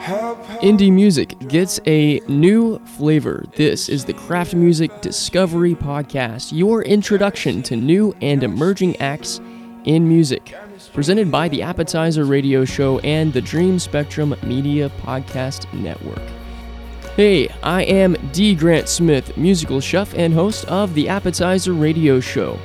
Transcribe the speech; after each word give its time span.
Indie 0.00 0.90
music 0.90 1.38
gets 1.48 1.78
a 1.86 2.20
new 2.26 2.78
flavor. 2.96 3.44
This 3.56 3.90
is 3.90 4.06
the 4.06 4.14
Craft 4.14 4.54
Music 4.54 5.02
Discovery 5.02 5.74
Podcast, 5.74 6.56
your 6.56 6.82
introduction 6.82 7.62
to 7.64 7.76
new 7.76 8.16
and 8.22 8.42
emerging 8.42 8.96
acts 8.96 9.42
in 9.84 10.08
music. 10.08 10.54
Presented 10.94 11.30
by 11.30 11.48
the 11.48 11.60
Appetizer 11.60 12.24
Radio 12.24 12.64
Show 12.64 12.98
and 13.00 13.30
the 13.34 13.42
Dream 13.42 13.78
Spectrum 13.78 14.34
Media 14.42 14.88
Podcast 15.02 15.70
Network. 15.74 16.22
Hey, 17.14 17.48
I 17.62 17.82
am 17.82 18.16
D. 18.32 18.54
Grant 18.54 18.88
Smith, 18.88 19.36
musical 19.36 19.82
chef 19.82 20.14
and 20.14 20.32
host 20.32 20.64
of 20.64 20.94
the 20.94 21.10
Appetizer 21.10 21.74
Radio 21.74 22.20
Show. 22.20 22.58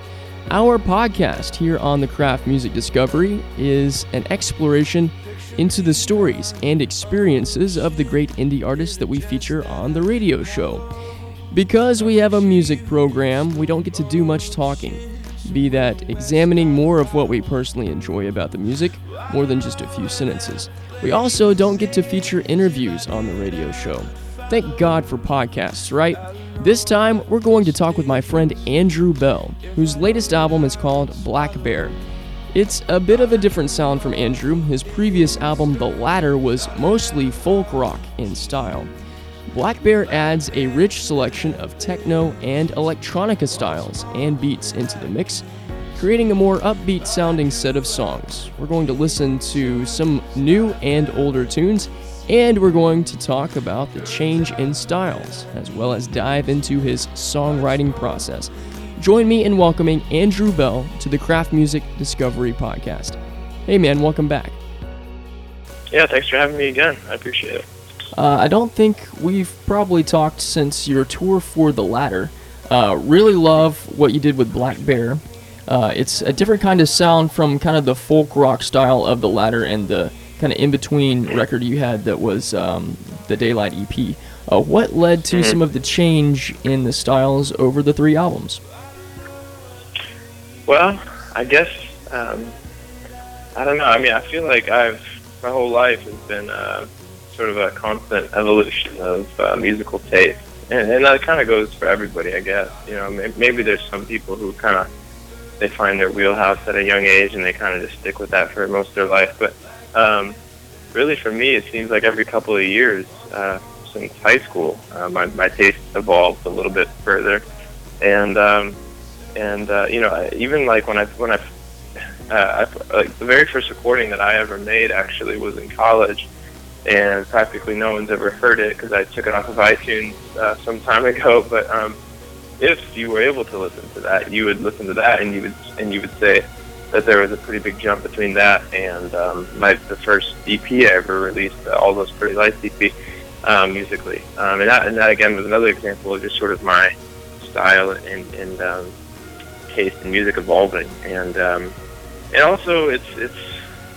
Our 0.51 0.79
podcast 0.79 1.55
here 1.55 1.79
on 1.79 1.99
the 1.99 2.07
Craft 2.07 2.47
Music 2.47 2.71
Discovery 2.71 3.43
is 3.57 4.05
an 4.13 4.25
exploration 4.31 5.11
into 5.57 5.81
the 5.81 5.93
stories 5.93 6.53
and 6.63 6.81
experiences 6.81 7.77
of 7.77 7.97
the 7.97 8.03
great 8.03 8.31
indie 8.31 8.65
artists 8.65 8.97
that 8.97 9.07
we 9.07 9.19
feature 9.19 9.67
on 9.67 9.93
the 9.93 10.01
radio 10.01 10.43
show. 10.43 10.93
Because 11.53 12.03
we 12.03 12.17
have 12.17 12.33
a 12.33 12.41
music 12.41 12.85
program, 12.85 13.55
we 13.55 13.65
don't 13.65 13.83
get 13.83 13.93
to 13.95 14.03
do 14.03 14.25
much 14.25 14.51
talking, 14.51 14.93
be 15.53 15.69
that 15.69 16.09
examining 16.09 16.71
more 16.73 16.99
of 16.99 17.13
what 17.13 17.29
we 17.29 17.41
personally 17.41 17.87
enjoy 17.87 18.27
about 18.27 18.51
the 18.51 18.57
music, 18.57 18.91
more 19.33 19.45
than 19.45 19.61
just 19.61 19.81
a 19.81 19.87
few 19.87 20.09
sentences. 20.09 20.69
We 21.01 21.11
also 21.11 21.53
don't 21.53 21.77
get 21.77 21.93
to 21.93 22.03
feature 22.03 22.43
interviews 22.47 23.07
on 23.07 23.25
the 23.27 23.33
radio 23.35 23.71
show. 23.71 23.99
Thank 24.49 24.77
God 24.77 25.05
for 25.05 25.17
podcasts, 25.17 25.91
right? 25.91 26.17
This 26.63 26.83
time, 26.83 27.27
we're 27.29 27.39
going 27.39 27.65
to 27.65 27.73
talk 27.73 27.97
with 27.97 28.07
my 28.07 28.21
friend 28.21 28.53
Andrew 28.67 29.13
Belle, 29.13 29.53
whose 29.75 29.97
latest 29.97 30.33
album 30.33 30.63
is 30.63 30.75
called 30.75 31.15
Black 31.23 31.61
Bear. 31.63 31.91
It's 32.55 32.81
a 32.87 33.01
bit 33.01 33.19
of 33.19 33.33
a 33.33 33.37
different 33.37 33.69
sound 33.69 34.01
from 34.01 34.13
Andrew. 34.13 34.61
His 34.61 34.81
previous 34.81 35.35
album, 35.35 35.73
The 35.73 35.89
Ladder, 35.89 36.37
was 36.37 36.69
mostly 36.79 37.29
folk 37.29 37.73
rock 37.73 37.99
in 38.17 38.33
style. 38.33 38.87
Black 39.53 39.83
Bear 39.83 40.09
adds 40.09 40.49
a 40.53 40.67
rich 40.67 41.03
selection 41.03 41.53
of 41.55 41.77
techno 41.79 42.31
and 42.41 42.69
electronica 42.69 43.45
styles 43.45 44.05
and 44.15 44.39
beats 44.39 44.71
into 44.71 44.97
the 44.99 45.09
mix, 45.09 45.43
creating 45.97 46.31
a 46.31 46.35
more 46.35 46.59
upbeat 46.59 47.05
sounding 47.05 47.51
set 47.51 47.75
of 47.75 47.85
songs. 47.85 48.49
We're 48.57 48.67
going 48.67 48.87
to 48.87 48.93
listen 48.93 49.37
to 49.39 49.85
some 49.85 50.23
new 50.37 50.69
and 50.75 51.09
older 51.17 51.43
tunes, 51.43 51.89
and 52.29 52.57
we're 52.57 52.71
going 52.71 53.03
to 53.03 53.17
talk 53.17 53.57
about 53.57 53.93
the 53.93 53.99
change 53.99 54.53
in 54.53 54.73
styles, 54.73 55.45
as 55.55 55.69
well 55.71 55.91
as 55.91 56.07
dive 56.07 56.47
into 56.47 56.79
his 56.79 57.07
songwriting 57.07 57.93
process. 57.93 58.49
Join 59.01 59.27
me 59.27 59.43
in 59.43 59.57
welcoming 59.57 60.01
Andrew 60.11 60.51
Belle 60.51 60.85
to 61.01 61.09
the 61.09 61.17
Craft 61.17 61.53
Music 61.53 61.83
Discovery 61.97 62.53
Podcast. 62.53 63.15
Hey, 63.65 63.77
man, 63.77 64.01
welcome 64.01 64.27
back. 64.27 64.51
Yeah, 65.91 66.07
thanks 66.07 66.27
for 66.29 66.37
having 66.37 66.57
me 66.57 66.69
again. 66.69 66.97
I 67.09 67.13
appreciate 67.15 67.55
it. 67.55 67.65
Uh, 68.17 68.37
I 68.39 68.47
don't 68.47 68.71
think 68.71 68.97
we've 69.21 69.53
probably 69.65 70.03
talked 70.03 70.41
since 70.41 70.87
your 70.87 71.05
tour 71.05 71.39
for 71.39 71.71
The 71.71 71.83
Ladder. 71.83 72.31
Uh, 72.71 72.97
really 73.01 73.33
love 73.33 73.77
what 73.97 74.13
you 74.13 74.19
did 74.19 74.37
with 74.37 74.51
Black 74.53 74.83
Bear. 74.85 75.17
Uh, 75.67 75.91
it's 75.95 76.21
a 76.21 76.31
different 76.33 76.61
kind 76.61 76.79
of 76.81 76.87
sound 76.89 77.31
from 77.31 77.59
kind 77.59 77.75
of 77.77 77.85
the 77.85 77.95
folk 77.95 78.35
rock 78.35 78.63
style 78.63 79.05
of 79.05 79.21
The 79.21 79.29
Ladder 79.29 79.63
and 79.63 79.87
the 79.87 80.11
kind 80.39 80.53
of 80.53 80.59
in 80.59 80.71
between 80.71 81.35
record 81.35 81.63
you 81.63 81.79
had 81.79 82.03
that 82.05 82.19
was 82.19 82.53
um, 82.53 82.97
the 83.27 83.35
Daylight 83.37 83.73
EP. 83.73 84.15
Uh, 84.51 84.59
what 84.59 84.93
led 84.95 85.23
to 85.25 85.37
Mhm. 85.37 85.45
some 85.45 85.61
of 85.61 85.73
the 85.73 85.79
change 85.79 86.55
in 86.63 86.83
the 86.83 86.93
styles 86.93 87.51
over 87.57 87.81
the 87.81 87.93
three 87.93 88.15
albums? 88.15 88.61
Well, 90.67 90.99
I 91.35 91.43
guess 91.43 91.69
um, 92.11 92.45
I 93.55 93.63
don't 93.65 93.77
know. 93.77 93.85
I 93.85 93.97
mean, 93.99 94.13
I 94.13 94.21
feel 94.21 94.43
like 94.43 94.69
I've 94.69 95.01
my 95.43 95.49
whole 95.49 95.69
life 95.69 96.01
has 96.01 96.13
been 96.27 96.49
uh, 96.49 96.87
sort 97.33 97.49
of 97.49 97.57
a 97.57 97.69
constant 97.71 98.33
evolution 98.33 98.97
of 98.97 99.39
uh, 99.39 99.55
musical 99.55 99.99
taste, 99.99 100.39
and, 100.71 100.91
and 100.91 101.05
that 101.05 101.21
kind 101.21 101.39
of 101.39 101.47
goes 101.47 101.73
for 101.73 101.87
everybody, 101.87 102.33
I 102.33 102.39
guess. 102.39 102.71
You 102.87 102.95
know, 102.95 103.11
may- 103.11 103.33
maybe 103.37 103.61
there's 103.63 103.83
some 103.89 104.05
people 104.05 104.35
who 104.35 104.53
kind 104.53 104.75
of 104.77 104.89
they 105.59 105.69
find 105.69 105.99
their 105.99 106.11
wheelhouse 106.11 106.67
at 106.67 106.75
a 106.75 106.83
young 106.83 107.05
age 107.05 107.33
and 107.33 107.43
they 107.45 107.53
kind 107.53 107.75
of 107.81 107.87
just 107.87 107.99
stick 108.01 108.19
with 108.19 108.31
that 108.31 108.51
for 108.51 108.67
most 108.67 108.89
of 108.89 108.95
their 108.95 109.05
life. 109.05 109.37
But 109.39 109.53
um, 109.95 110.35
really, 110.93 111.15
for 111.15 111.31
me, 111.31 111.55
it 111.55 111.65
seems 111.71 111.89
like 111.91 112.03
every 112.03 112.25
couple 112.25 112.57
of 112.57 112.63
years 112.63 113.05
uh, 113.31 113.59
since 113.93 114.11
high 114.17 114.39
school, 114.39 114.79
uh, 114.91 115.09
my 115.09 115.27
my 115.27 115.47
taste 115.47 115.77
evolved 115.95 116.45
a 116.45 116.49
little 116.49 116.71
bit 116.71 116.89
further, 117.03 117.43
and 118.01 118.37
um, 118.37 118.75
and 119.35 119.69
uh, 119.69 119.87
you 119.89 120.01
know 120.01 120.29
even 120.33 120.65
like 120.65 120.87
when 120.87 120.97
I 120.97 121.05
when 121.05 121.31
I 121.31 121.39
uh, 122.29 122.65
like 122.93 123.17
the 123.17 123.25
very 123.25 123.45
first 123.45 123.69
recording 123.69 124.09
that 124.09 124.21
I 124.21 124.35
ever 124.35 124.57
made 124.57 124.91
actually 124.91 125.37
was 125.37 125.57
in 125.57 125.69
college, 125.69 126.27
and 126.85 127.25
practically 127.27 127.75
no 127.75 127.93
one's 127.93 128.09
ever 128.09 128.29
heard 128.31 128.59
it 128.59 128.75
because 128.75 128.91
I 128.91 129.03
took 129.03 129.27
it 129.27 129.33
off 129.33 129.47
of 129.47 129.55
iTunes 129.55 130.15
uh, 130.37 130.55
some 130.57 130.79
time 130.81 131.05
ago. 131.13 131.45
But 131.47 131.69
um, 131.69 131.95
if 132.59 132.95
you 132.95 133.11
were 133.11 133.21
able 133.21 133.45
to 133.45 133.57
listen 133.57 133.87
to 133.89 133.99
that, 134.01 134.31
you 134.31 134.45
would 134.45 134.61
listen 134.61 134.87
to 134.87 134.93
that, 134.95 135.21
and 135.21 135.33
you 135.33 135.41
would 135.43 135.55
and 135.77 135.93
you 135.93 136.01
would 136.01 136.17
say 136.19 136.45
that 136.91 137.05
there 137.05 137.21
was 137.21 137.31
a 137.31 137.37
pretty 137.37 137.61
big 137.61 137.77
jump 137.79 138.03
between 138.03 138.33
that 138.33 138.61
and 138.73 139.13
um, 139.15 139.47
my 139.59 139.73
the 139.73 139.97
first 139.97 140.35
EP 140.47 140.71
I 140.71 140.95
ever 140.95 141.19
released, 141.19 141.67
uh, 141.67 141.71
All 141.71 141.93
Those 141.93 142.11
Pretty 142.11 142.35
Lights 142.35 142.57
EP, 142.63 142.93
um, 143.43 143.73
musically. 143.73 144.21
Um, 144.37 144.61
and 144.61 144.69
that 144.69 144.87
and 144.87 144.97
that 144.97 145.09
again 145.09 145.35
was 145.35 145.45
another 145.45 145.67
example 145.67 146.13
of 146.13 146.21
just 146.21 146.37
sort 146.37 146.53
of 146.53 146.63
my 146.63 146.95
style 147.41 147.91
and 147.91 148.33
and 148.35 148.61
um, 148.61 148.91
taste 149.75 150.01
in 150.01 150.11
music 150.11 150.37
evolving, 150.37 150.89
and 151.03 151.37
um, 151.37 151.73
and 152.33 152.41
also 152.41 152.89
it's 152.89 153.09
it's 153.17 153.41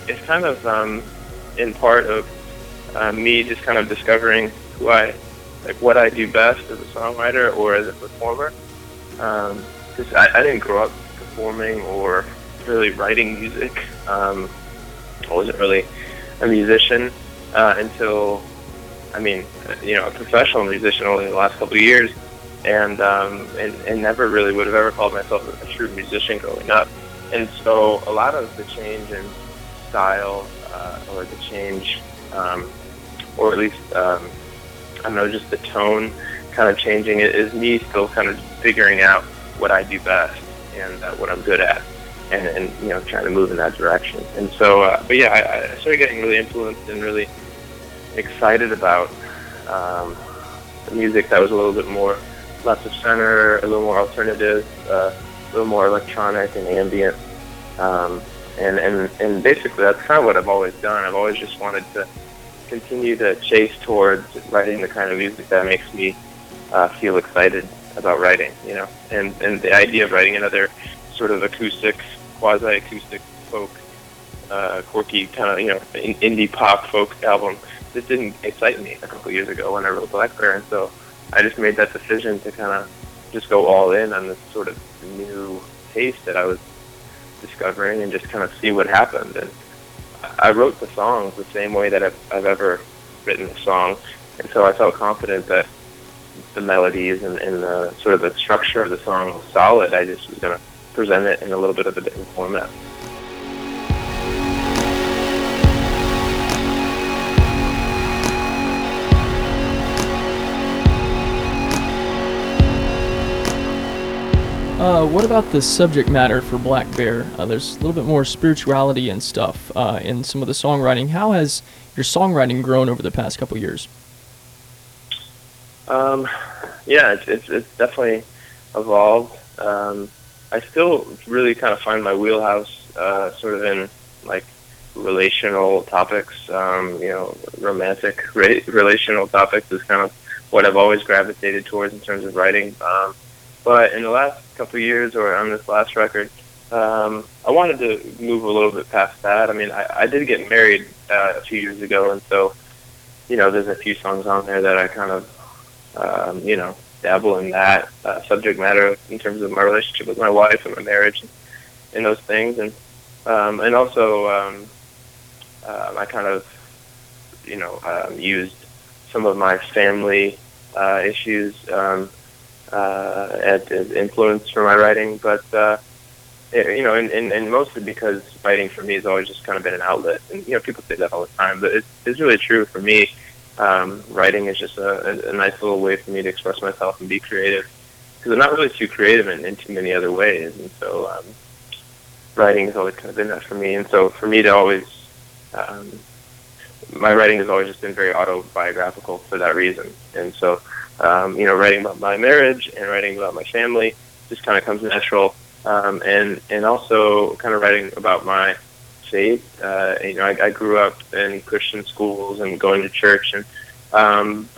it's 0.07 0.21
kind 0.25 0.45
of 0.45 0.65
um, 0.65 1.03
in 1.57 1.73
part 1.73 2.05
of 2.05 2.27
uh, 2.95 3.11
me 3.11 3.43
just 3.43 3.61
kind 3.63 3.77
of 3.77 3.87
discovering 3.87 4.51
who 4.77 4.89
I 4.89 5.13
like 5.65 5.81
what 5.81 5.97
I 5.97 6.09
do 6.09 6.31
best 6.31 6.69
as 6.69 6.79
a 6.79 6.85
songwriter 6.85 7.55
or 7.55 7.75
as 7.75 7.87
a 7.87 7.93
performer. 7.93 8.53
Because 9.11 10.13
I, 10.13 10.27
I 10.33 10.43
didn't 10.43 10.59
grow 10.59 10.83
up 10.83 10.91
performing 11.17 11.81
or 11.81 12.25
really 12.67 12.91
writing 12.91 13.39
music. 13.39 13.85
Um, 14.07 14.49
I 15.29 15.33
wasn't 15.33 15.59
really 15.59 15.85
a 16.41 16.47
musician 16.47 17.11
uh, 17.53 17.75
until, 17.77 18.41
I 19.13 19.19
mean, 19.19 19.45
you 19.83 19.95
know, 19.95 20.07
a 20.07 20.11
professional 20.11 20.65
musician 20.65 21.05
only 21.05 21.25
the 21.25 21.35
last 21.35 21.53
couple 21.59 21.75
of 21.75 21.81
years, 21.81 22.11
and 22.65 22.99
um, 23.01 23.47
and, 23.57 23.73
and 23.85 24.01
never 24.01 24.27
really 24.29 24.53
would 24.53 24.67
have 24.67 24.75
ever 24.75 24.91
called 24.91 25.13
myself 25.13 25.61
a, 25.61 25.65
true 25.65 25.89
musician 25.89 26.37
growing 26.37 26.69
up. 26.69 26.87
And 27.31 27.49
so 27.63 28.03
a 28.07 28.11
lot 28.11 28.35
of 28.35 28.55
the 28.57 28.63
change 28.65 29.11
in 29.11 29.25
style 29.89 30.47
uh, 30.73 30.99
or 31.13 31.25
the 31.25 31.35
change, 31.37 32.01
um, 32.33 32.69
or 33.37 33.53
at 33.53 33.59
least 33.59 33.93
um, 33.93 34.29
I 34.99 35.03
don't 35.03 35.15
know, 35.15 35.31
just 35.31 35.49
the 35.49 35.57
tone 35.57 36.11
kind 36.51 36.69
of 36.69 36.77
changing 36.77 37.19
it 37.19 37.35
is 37.35 37.53
me 37.53 37.79
still 37.79 38.07
kind 38.09 38.27
of 38.27 38.39
figuring 38.61 39.01
out 39.01 39.23
what 39.57 39.71
I 39.71 39.83
do 39.83 39.99
best 39.99 40.41
and 40.75 41.01
uh, 41.03 41.11
what 41.13 41.29
I'm 41.29 41.41
good 41.41 41.61
at, 41.61 41.81
and, 42.31 42.47
and 42.47 42.81
you 42.81 42.89
know 42.89 43.01
trying 43.01 43.25
to 43.25 43.29
move 43.29 43.51
in 43.51 43.57
that 43.57 43.75
direction. 43.75 44.23
And 44.35 44.51
so, 44.51 44.81
uh, 44.81 45.01
but 45.07 45.15
yeah, 45.15 45.29
I, 45.29 45.73
I 45.73 45.77
started 45.77 45.97
getting 45.97 46.21
really 46.21 46.37
influenced 46.37 46.89
and 46.89 47.01
really 47.01 47.29
excited 48.15 48.71
about 48.73 49.09
um, 49.67 50.17
the 50.87 50.95
music 50.95 51.29
that 51.29 51.39
was 51.39 51.51
a 51.51 51.55
little 51.55 51.73
bit 51.73 51.87
more 51.87 52.17
left 52.65 52.85
of 52.85 52.93
center, 52.93 53.57
a 53.59 53.67
little 53.67 53.81
more 53.81 53.99
alternative, 53.99 54.67
uh, 54.89 55.13
a 55.13 55.51
little 55.51 55.67
more 55.67 55.87
electronic 55.87 56.55
and 56.55 56.67
ambient. 56.67 57.15
Um, 57.77 58.21
and, 58.59 58.77
and, 58.77 59.09
and 59.21 59.41
basically 59.41 59.83
that's 59.83 60.01
kind 60.01 60.19
of 60.19 60.25
what 60.25 60.35
I've 60.35 60.49
always 60.49 60.73
done. 60.75 61.03
I've 61.03 61.15
always 61.15 61.37
just 61.37 61.59
wanted 61.59 61.85
to 61.93 62.07
continue 62.67 63.15
to 63.15 63.35
chase 63.37 63.73
towards 63.81 64.25
writing 64.51 64.81
the 64.81 64.87
kind 64.87 65.11
of 65.11 65.17
music 65.17 65.47
that 65.49 65.65
makes 65.65 65.91
me 65.93 66.15
uh, 66.71 66.87
feel 66.89 67.17
excited 67.17 67.67
about 67.95 68.19
writing, 68.19 68.51
you 68.65 68.75
know. 68.75 68.87
And, 69.11 69.33
and 69.41 69.61
the 69.61 69.73
idea 69.73 70.05
of 70.05 70.11
writing 70.11 70.35
another 70.35 70.69
sort 71.13 71.31
of 71.31 71.41
acoustic, 71.41 71.97
quasi-acoustic 72.39 73.21
folk, 73.49 73.71
uh, 74.51 74.81
quirky 74.87 75.27
kind 75.27 75.49
of, 75.51 75.59
you 75.59 75.67
know, 75.67 75.81
in- 75.95 76.15
indie 76.15 76.51
pop 76.51 76.87
folk 76.87 77.21
album, 77.23 77.57
this 77.93 78.05
didn't 78.05 78.35
excite 78.43 78.79
me 78.81 78.97
a 79.01 79.07
couple 79.07 79.31
years 79.31 79.47
ago 79.47 79.73
when 79.73 79.85
I 79.85 79.89
wrote 79.89 80.11
Black 80.11 80.37
Bear. 80.37 80.55
And 80.55 80.65
so 80.65 80.91
I 81.33 81.41
just 81.41 81.57
made 81.57 81.75
that 81.77 81.93
decision 81.93 82.39
to 82.41 82.51
kind 82.51 82.71
of 82.71 82.91
just 83.31 83.49
go 83.49 83.67
all 83.67 83.91
in 83.91 84.13
on 84.13 84.27
this 84.27 84.39
sort 84.51 84.67
of 84.67 84.77
new 85.17 85.61
taste 85.93 86.25
that 86.25 86.35
I 86.35 86.45
was 86.45 86.59
discovering 87.41 88.01
and 88.01 88.11
just 88.11 88.27
kind 88.29 88.43
of 88.43 88.53
see 88.59 88.71
what 88.71 88.87
happened. 88.87 89.35
And 89.35 89.49
I 90.39 90.51
wrote 90.51 90.79
the 90.79 90.87
songs 90.87 91.35
the 91.35 91.45
same 91.45 91.73
way 91.73 91.89
that 91.89 92.03
I've, 92.03 92.19
I've 92.31 92.45
ever 92.45 92.81
written 93.25 93.47
a 93.47 93.57
song, 93.59 93.97
and 94.39 94.49
so 94.51 94.65
I 94.65 94.73
felt 94.73 94.95
confident 94.95 95.47
that 95.47 95.67
the 96.53 96.61
melodies 96.61 97.23
and, 97.23 97.37
and 97.39 97.61
the 97.61 97.93
sort 98.01 98.15
of 98.15 98.21
the 98.21 98.33
structure 98.35 98.81
of 98.81 98.89
the 98.89 98.99
song 98.99 99.33
was 99.33 99.43
solid. 99.51 99.93
I 99.93 100.05
just 100.05 100.29
was 100.29 100.39
going 100.39 100.57
to 100.57 100.63
present 100.93 101.25
it 101.25 101.41
in 101.41 101.51
a 101.51 101.57
little 101.57 101.75
bit 101.75 101.85
of 101.85 101.97
a 101.97 102.01
different 102.01 102.27
format. 102.29 102.69
Uh, 114.79 115.05
what 115.05 115.25
about 115.25 115.43
the 115.51 115.61
subject 115.61 116.07
matter 116.09 116.41
for 116.41 116.57
Black 116.57 116.89
Bear? 116.95 117.25
Uh, 117.37 117.45
there's 117.45 117.71
a 117.75 117.79
little 117.79 117.91
bit 117.91 118.05
more 118.05 118.23
spirituality 118.23 119.09
and 119.09 119.21
stuff 119.21 119.73
uh, 119.75 119.99
in 120.01 120.23
some 120.23 120.41
of 120.41 120.47
the 120.47 120.53
songwriting. 120.53 121.09
How 121.09 121.33
has 121.33 121.61
your 121.97 122.05
songwriting 122.05 122.63
grown 122.63 122.87
over 122.87 123.03
the 123.03 123.11
past 123.11 123.37
couple 123.37 123.57
years? 123.57 123.89
Um, 125.89 126.29
yeah, 126.85 127.11
it's, 127.11 127.27
it's, 127.27 127.49
it's 127.49 127.77
definitely 127.77 128.23
evolved. 128.73 129.37
Um, 129.59 130.09
I 130.49 130.61
still 130.61 131.05
really 131.27 131.55
kind 131.55 131.73
of 131.73 131.81
find 131.81 132.01
my 132.01 132.15
wheelhouse 132.15 132.95
uh, 132.95 133.33
sort 133.33 133.55
of 133.55 133.63
in 133.63 133.89
like 134.23 134.45
relational 134.95 135.83
topics. 135.83 136.49
Um, 136.49 137.01
you 137.01 137.09
know, 137.09 137.35
romantic 137.59 138.33
ra- 138.33 138.61
relational 138.67 139.27
topics 139.27 139.69
is 139.73 139.83
kind 139.83 140.03
of 140.03 140.13
what 140.51 140.65
I've 140.65 140.77
always 140.77 141.03
gravitated 141.03 141.65
towards 141.65 141.93
in 141.93 141.99
terms 141.99 142.23
of 142.23 142.33
writing. 142.33 142.73
Um, 142.79 143.13
but 143.63 143.93
in 143.93 144.03
the 144.03 144.09
last 144.09 144.41
couple 144.55 144.79
years, 144.79 145.15
or 145.15 145.35
on 145.35 145.49
this 145.49 145.67
last 145.67 145.95
record, 145.95 146.29
um, 146.71 147.25
I 147.47 147.51
wanted 147.51 147.79
to 147.79 148.23
move 148.23 148.43
a 148.43 148.51
little 148.51 148.71
bit 148.71 148.89
past 148.89 149.21
that. 149.23 149.49
I 149.49 149.53
mean, 149.53 149.71
I, 149.71 149.85
I 150.01 150.07
did 150.07 150.27
get 150.27 150.49
married 150.49 150.87
uh, 151.09 151.33
a 151.37 151.41
few 151.41 151.59
years 151.59 151.81
ago, 151.81 152.11
and 152.11 152.21
so 152.23 152.53
you 153.29 153.37
know, 153.37 153.51
there's 153.51 153.67
a 153.67 153.75
few 153.75 153.93
songs 153.95 154.25
on 154.25 154.45
there 154.47 154.61
that 154.61 154.77
I 154.77 154.87
kind 154.87 155.11
of, 155.11 155.95
um, 155.95 156.43
you 156.43 156.57
know, 156.57 156.75
dabble 157.01 157.37
in 157.37 157.51
that 157.51 157.87
uh, 158.03 158.21
subject 158.23 158.59
matter 158.59 158.97
in 159.09 159.19
terms 159.19 159.41
of 159.41 159.51
my 159.51 159.61
relationship 159.61 160.07
with 160.07 160.17
my 160.17 160.29
wife 160.29 160.65
and 160.65 160.75
my 160.75 160.81
marriage 160.81 161.21
and, 161.21 161.29
and 161.93 162.05
those 162.05 162.19
things, 162.19 162.57
and 162.57 162.73
um, 163.25 163.59
and 163.59 163.75
also 163.75 164.27
um, 164.29 164.65
uh, 165.65 165.93
I 165.97 166.05
kind 166.05 166.27
of, 166.27 166.45
you 167.45 167.55
know, 167.55 167.79
um, 167.83 168.19
used 168.19 168.55
some 169.11 169.25
of 169.25 169.37
my 169.37 169.57
family 169.57 170.37
uh, 170.75 171.01
issues 171.05 171.55
um, 171.69 172.09
uh, 172.71 173.37
as, 173.41 173.71
as 173.71 173.91
influence 173.91 174.49
for 174.49 174.63
my 174.63 174.75
writing, 174.75 175.17
but 175.17 175.53
uh, 175.53 175.77
it, 176.51 176.77
you 176.77 176.83
know, 176.83 176.95
and, 176.95 177.11
and, 177.11 177.31
and 177.31 177.51
mostly 177.51 177.83
because 177.83 178.21
writing 178.43 178.69
for 178.69 178.83
me 178.83 178.95
has 178.95 179.05
always 179.05 179.27
just 179.27 179.43
kind 179.43 179.57
of 179.57 179.63
been 179.63 179.73
an 179.73 179.81
outlet, 179.81 180.21
and 180.31 180.45
you 180.47 180.53
know, 180.53 180.59
people 180.59 180.83
say 180.83 180.95
that 180.95 181.13
all 181.13 181.21
the 181.21 181.33
time, 181.33 181.59
but 181.59 181.73
it's, 181.73 181.87
it's 182.05 182.19
really 182.19 182.37
true 182.37 182.65
for 182.65 182.81
me. 182.81 183.09
Um, 183.57 184.03
writing 184.09 184.45
is 184.45 184.57
just 184.57 184.77
a, 184.77 185.27
a, 185.27 185.31
a 185.31 185.33
nice 185.33 185.61
little 185.61 185.81
way 185.81 185.97
for 185.97 186.11
me 186.11 186.21
to 186.21 186.29
express 186.29 186.61
myself 186.61 186.99
and 186.99 187.09
be 187.09 187.19
creative, 187.19 187.69
because 188.17 188.31
I'm 188.31 188.39
not 188.39 188.51
really 188.51 188.69
too 188.69 188.87
creative 188.87 189.27
in, 189.27 189.45
in 189.45 189.55
too 189.55 189.73
many 189.73 189.91
other 189.93 190.11
ways, 190.11 190.57
and 190.59 190.71
so 190.79 191.09
um, 191.09 191.25
writing 192.35 192.67
has 192.67 192.75
always 192.75 192.95
kind 192.95 193.09
of 193.09 193.15
been 193.15 193.27
that 193.29 193.43
for 193.43 193.55
me, 193.55 193.75
and 193.75 193.87
so 193.87 194.09
for 194.09 194.27
me 194.27 194.41
to 194.41 194.49
always 194.49 194.85
um, 195.53 195.91
my 196.95 197.13
writing 197.13 197.37
has 197.37 197.49
always 197.49 197.67
just 197.67 197.81
been 197.81 197.93
very 197.93 198.13
autobiographical 198.13 199.17
for 199.17 199.37
that 199.37 199.55
reason. 199.55 199.93
And 200.15 200.33
so, 200.33 200.61
um, 200.99 201.37
you 201.37 201.45
know, 201.45 201.55
writing 201.55 201.81
about 201.81 201.99
my 201.99 202.17
marriage 202.17 202.67
and 202.75 202.87
writing 202.87 203.17
about 203.17 203.33
my 203.33 203.43
family 203.43 203.95
just 204.29 204.43
kind 204.43 204.57
of 204.57 204.63
comes 204.63 204.83
natural. 204.83 205.35
Um, 205.65 206.01
and 206.05 206.39
and 206.49 206.63
also 206.63 207.35
kind 207.35 207.53
of 207.53 207.61
writing 207.61 207.91
about 207.97 208.25
my 208.25 208.55
faith. 209.09 209.61
Uh, 209.61 209.95
you 210.01 210.13
know, 210.13 210.23
I, 210.25 210.45
I 210.45 210.49
grew 210.51 210.77
up 210.77 210.95
in 211.13 211.41
Christian 211.41 211.83
schools 211.85 212.39
and 212.39 212.59
going 212.59 212.81
to 212.83 212.89
church, 212.89 213.33
and 213.33 213.45
um, 213.91 214.49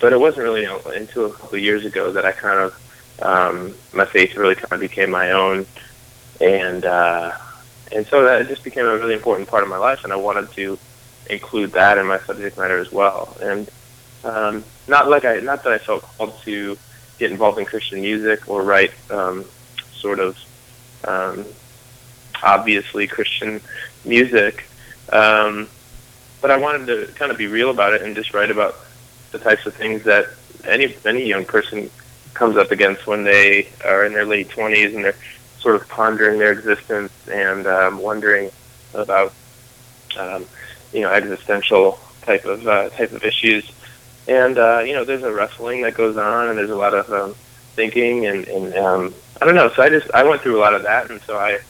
but 0.00 0.12
it 0.12 0.20
wasn't 0.20 0.44
really 0.44 0.64
until 0.64 1.26
a 1.26 1.32
couple 1.32 1.56
of 1.56 1.62
years 1.62 1.84
ago 1.84 2.12
that 2.12 2.24
I 2.24 2.32
kind 2.32 2.60
of 2.60 3.22
um, 3.22 3.74
my 3.92 4.04
faith 4.04 4.36
really 4.36 4.54
kind 4.54 4.72
of 4.72 4.80
became 4.80 5.10
my 5.10 5.32
own, 5.32 5.66
and 6.40 6.84
uh, 6.84 7.32
and 7.92 8.06
so 8.06 8.24
that 8.24 8.48
just 8.48 8.64
became 8.64 8.86
a 8.86 8.96
really 8.96 9.14
important 9.14 9.48
part 9.48 9.62
of 9.62 9.68
my 9.68 9.78
life, 9.78 10.04
and 10.04 10.12
I 10.12 10.16
wanted 10.16 10.50
to 10.52 10.78
include 11.28 11.72
that 11.72 11.98
in 11.98 12.06
my 12.06 12.18
subject 12.20 12.56
matter 12.56 12.78
as 12.78 12.92
well. 12.92 13.36
And 13.42 13.68
um, 14.24 14.64
not 14.88 15.08
like 15.08 15.24
I, 15.24 15.40
not 15.40 15.64
that 15.64 15.72
I 15.72 15.78
felt 15.78 16.02
called 16.02 16.40
to 16.44 16.78
get 17.18 17.30
involved 17.30 17.58
in 17.58 17.64
Christian 17.64 18.00
music 18.00 18.48
or 18.48 18.62
write 18.62 18.92
um, 19.10 19.44
sort 19.94 20.20
of 20.20 20.36
um, 21.04 21.44
obviously 22.42 23.06
Christian 23.06 23.60
music, 24.04 24.64
um, 25.10 25.68
but 26.40 26.50
I 26.50 26.56
wanted 26.58 26.86
to 26.86 27.12
kind 27.14 27.32
of 27.32 27.38
be 27.38 27.46
real 27.46 27.70
about 27.70 27.94
it 27.94 28.02
and 28.02 28.14
just 28.14 28.34
write 28.34 28.50
about 28.50 28.76
the 29.32 29.38
types 29.38 29.66
of 29.66 29.74
things 29.74 30.04
that 30.04 30.26
any 30.64 30.94
any 31.04 31.26
young 31.26 31.44
person 31.44 31.90
comes 32.34 32.56
up 32.56 32.70
against 32.70 33.06
when 33.06 33.24
they 33.24 33.68
are 33.84 34.04
in 34.04 34.12
their 34.12 34.26
late 34.26 34.50
twenties 34.50 34.94
and 34.94 35.04
they're 35.04 35.16
sort 35.58 35.74
of 35.74 35.88
pondering 35.88 36.38
their 36.38 36.52
existence 36.52 37.12
and 37.28 37.66
um, 37.66 37.98
wondering 37.98 38.50
about 38.94 39.32
um, 40.18 40.46
you 40.92 41.00
know 41.00 41.10
existential 41.10 41.98
type 42.22 42.44
of 42.44 42.66
uh, 42.66 42.88
type 42.90 43.12
of 43.12 43.24
issues. 43.24 43.70
And 44.28 44.58
uh, 44.58 44.80
you 44.80 44.92
know, 44.92 45.04
there's 45.04 45.22
a 45.22 45.32
wrestling 45.32 45.82
that 45.82 45.94
goes 45.94 46.16
on, 46.16 46.48
and 46.48 46.58
there's 46.58 46.70
a 46.70 46.76
lot 46.76 46.94
of 46.94 47.10
um, 47.12 47.34
thinking, 47.74 48.26
and, 48.26 48.46
and 48.48 48.74
um, 48.74 49.14
I 49.40 49.44
don't 49.44 49.54
know. 49.54 49.70
So 49.70 49.82
I 49.82 49.88
just 49.88 50.10
I 50.12 50.24
went 50.24 50.42
through 50.42 50.58
a 50.58 50.60
lot 50.60 50.74
of 50.74 50.82
that, 50.82 51.10
and 51.10 51.20
so 51.22 51.38
I 51.38 51.60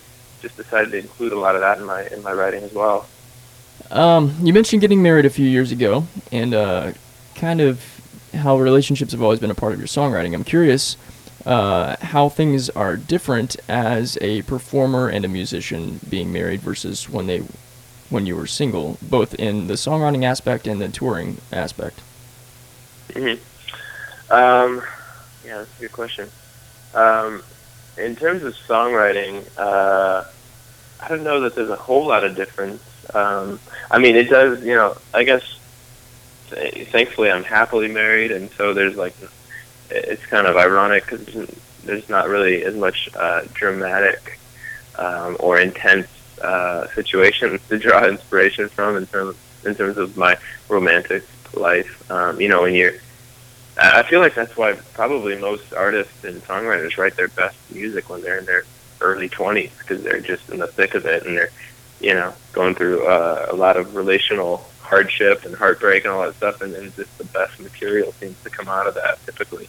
just 0.41 0.57
decided 0.57 0.93
to 0.93 0.99
include 0.99 1.33
a 1.33 1.39
lot 1.39 1.55
of 1.55 1.61
that 1.61 1.79
in 1.79 1.85
my 1.85 2.07
in 2.07 2.23
my 2.23 2.33
writing 2.33 2.63
as 2.63 2.73
well. 2.73 3.07
Um, 3.91 4.35
you 4.41 4.53
mentioned 4.53 4.81
getting 4.81 5.03
married 5.03 5.27
a 5.27 5.31
few 5.31 5.47
years 5.47 5.71
ago, 5.71 6.07
and 6.33 6.55
uh, 6.55 6.93
kind 7.35 7.61
of 7.61 7.83
how 8.35 8.59
relationships 8.59 9.13
have 9.13 9.23
always 9.23 9.41
been 9.41 9.51
a 9.51 9.55
part 9.55 9.73
of 9.73 9.79
your 9.79 9.89
songwriting. 9.89 10.35
I'm 10.35 10.45
curious 10.45 10.97
uh, 11.45 11.97
how 12.01 12.29
things 12.29 12.69
are 12.71 12.97
different 12.97 13.57
as 13.69 14.19
a 14.21 14.43
performer 14.43 15.09
and 15.09 15.25
a 15.25 15.29
musician 15.29 16.01
being 16.09 16.33
married 16.33 16.61
versus 16.61 17.09
when 17.09 17.27
they 17.27 17.43
when 18.09 18.25
you 18.25 18.37
were 18.37 18.47
single, 18.47 18.99
both 19.03 19.35
in 19.35 19.67
the 19.67 19.75
songwriting 19.75 20.25
aspect 20.25 20.67
and 20.67 20.81
the 20.81 20.89
touring 20.89 21.39
aspect? 21.53 22.01
Mm-hmm. 23.09 24.33
Um, 24.33 24.83
yeah, 25.45 25.59
that's 25.59 25.79
a 25.79 25.81
good 25.83 25.93
question. 25.93 26.31
Um, 26.95 27.43
in 27.97 28.17
terms 28.17 28.43
of 28.43 28.55
songwriting, 28.55 29.47
uh, 29.57 30.25
I 31.01 31.09
don't 31.09 31.23
know 31.23 31.41
that 31.41 31.55
there's 31.55 31.71
a 31.71 31.77
whole 31.77 32.07
lot 32.07 32.25
of 32.25 32.37
difference. 32.37 32.83
Um, 33.15 33.61
I 33.91 33.99
mean, 33.99 34.17
it 34.17 34.29
does, 34.29 34.63
you 34.65 34.75
know, 34.75 34.97
I 35.15 35.25
guess 35.25 35.43
thankfully 36.49 37.31
I'm 37.31 37.45
happily 37.45 37.89
married, 37.89 38.33
and 38.33 38.51
so 38.53 38.75
there's 38.75 38.97
like, 38.97 39.15
it's 39.91 40.25
kind 40.27 40.47
of 40.47 40.57
ironic 40.57 41.07
because 41.07 41.49
there's 41.85 42.09
not 42.09 42.29
really 42.29 42.65
as 42.65 42.75
much 42.75 43.09
uh, 43.15 43.43
dramatic 43.55 44.39
um, 44.99 45.37
or 45.41 45.59
intense 45.59 46.09
uh, 46.43 46.87
situations 46.95 47.61
to 47.69 47.79
draw 47.79 48.07
inspiration 48.07 48.69
from 48.69 48.97
in 48.97 49.07
terms 49.07 49.37
in 49.65 49.75
terms 49.75 49.97
of 49.97 50.17
my 50.17 50.37
romantic 50.69 51.25
life. 51.57 52.11
Um, 52.11 52.41
you 52.41 52.49
know, 52.49 52.63
when 52.63 52.75
you're, 52.75 52.95
I 53.79 54.03
feel 54.03 54.21
like 54.21 54.35
that's 54.35 54.57
why 54.57 54.75
probably 54.95 55.37
most 55.37 55.75
artists 55.75 56.25
and 56.25 56.43
songwriters 56.43 56.97
write 56.97 57.17
their 57.17 57.29
best 57.29 57.57
music 57.71 58.09
when 58.09 58.23
they're 58.23 58.39
in 58.39 58.47
their 58.47 58.65
early 59.01 59.29
20s 59.29 59.71
because 59.79 60.03
they're 60.03 60.21
just 60.21 60.49
in 60.49 60.59
the 60.59 60.67
thick 60.67 60.95
of 60.95 61.05
it 61.05 61.27
and 61.27 61.37
they're, 61.37 61.51
you 62.01 62.15
know, 62.15 62.33
going 62.53 62.75
through 62.75 63.07
uh, 63.07 63.47
a 63.51 63.55
lot 63.55 63.77
of 63.77 63.95
relational 63.95 64.67
hardship 64.81 65.45
and 65.45 65.55
heartbreak 65.55 66.05
and 66.05 66.13
all 66.13 66.23
that 66.23 66.35
stuff, 66.37 66.61
and 66.61 66.73
then 66.73 66.93
just 66.97 67.19
the 67.19 67.25
best 67.25 67.59
material 67.61 68.13
seems 68.13 68.41
to 68.43 68.51
come 68.51 68.69
out 68.69 68.87
of 68.87 68.95
that 68.95 69.19
typically. 69.27 69.69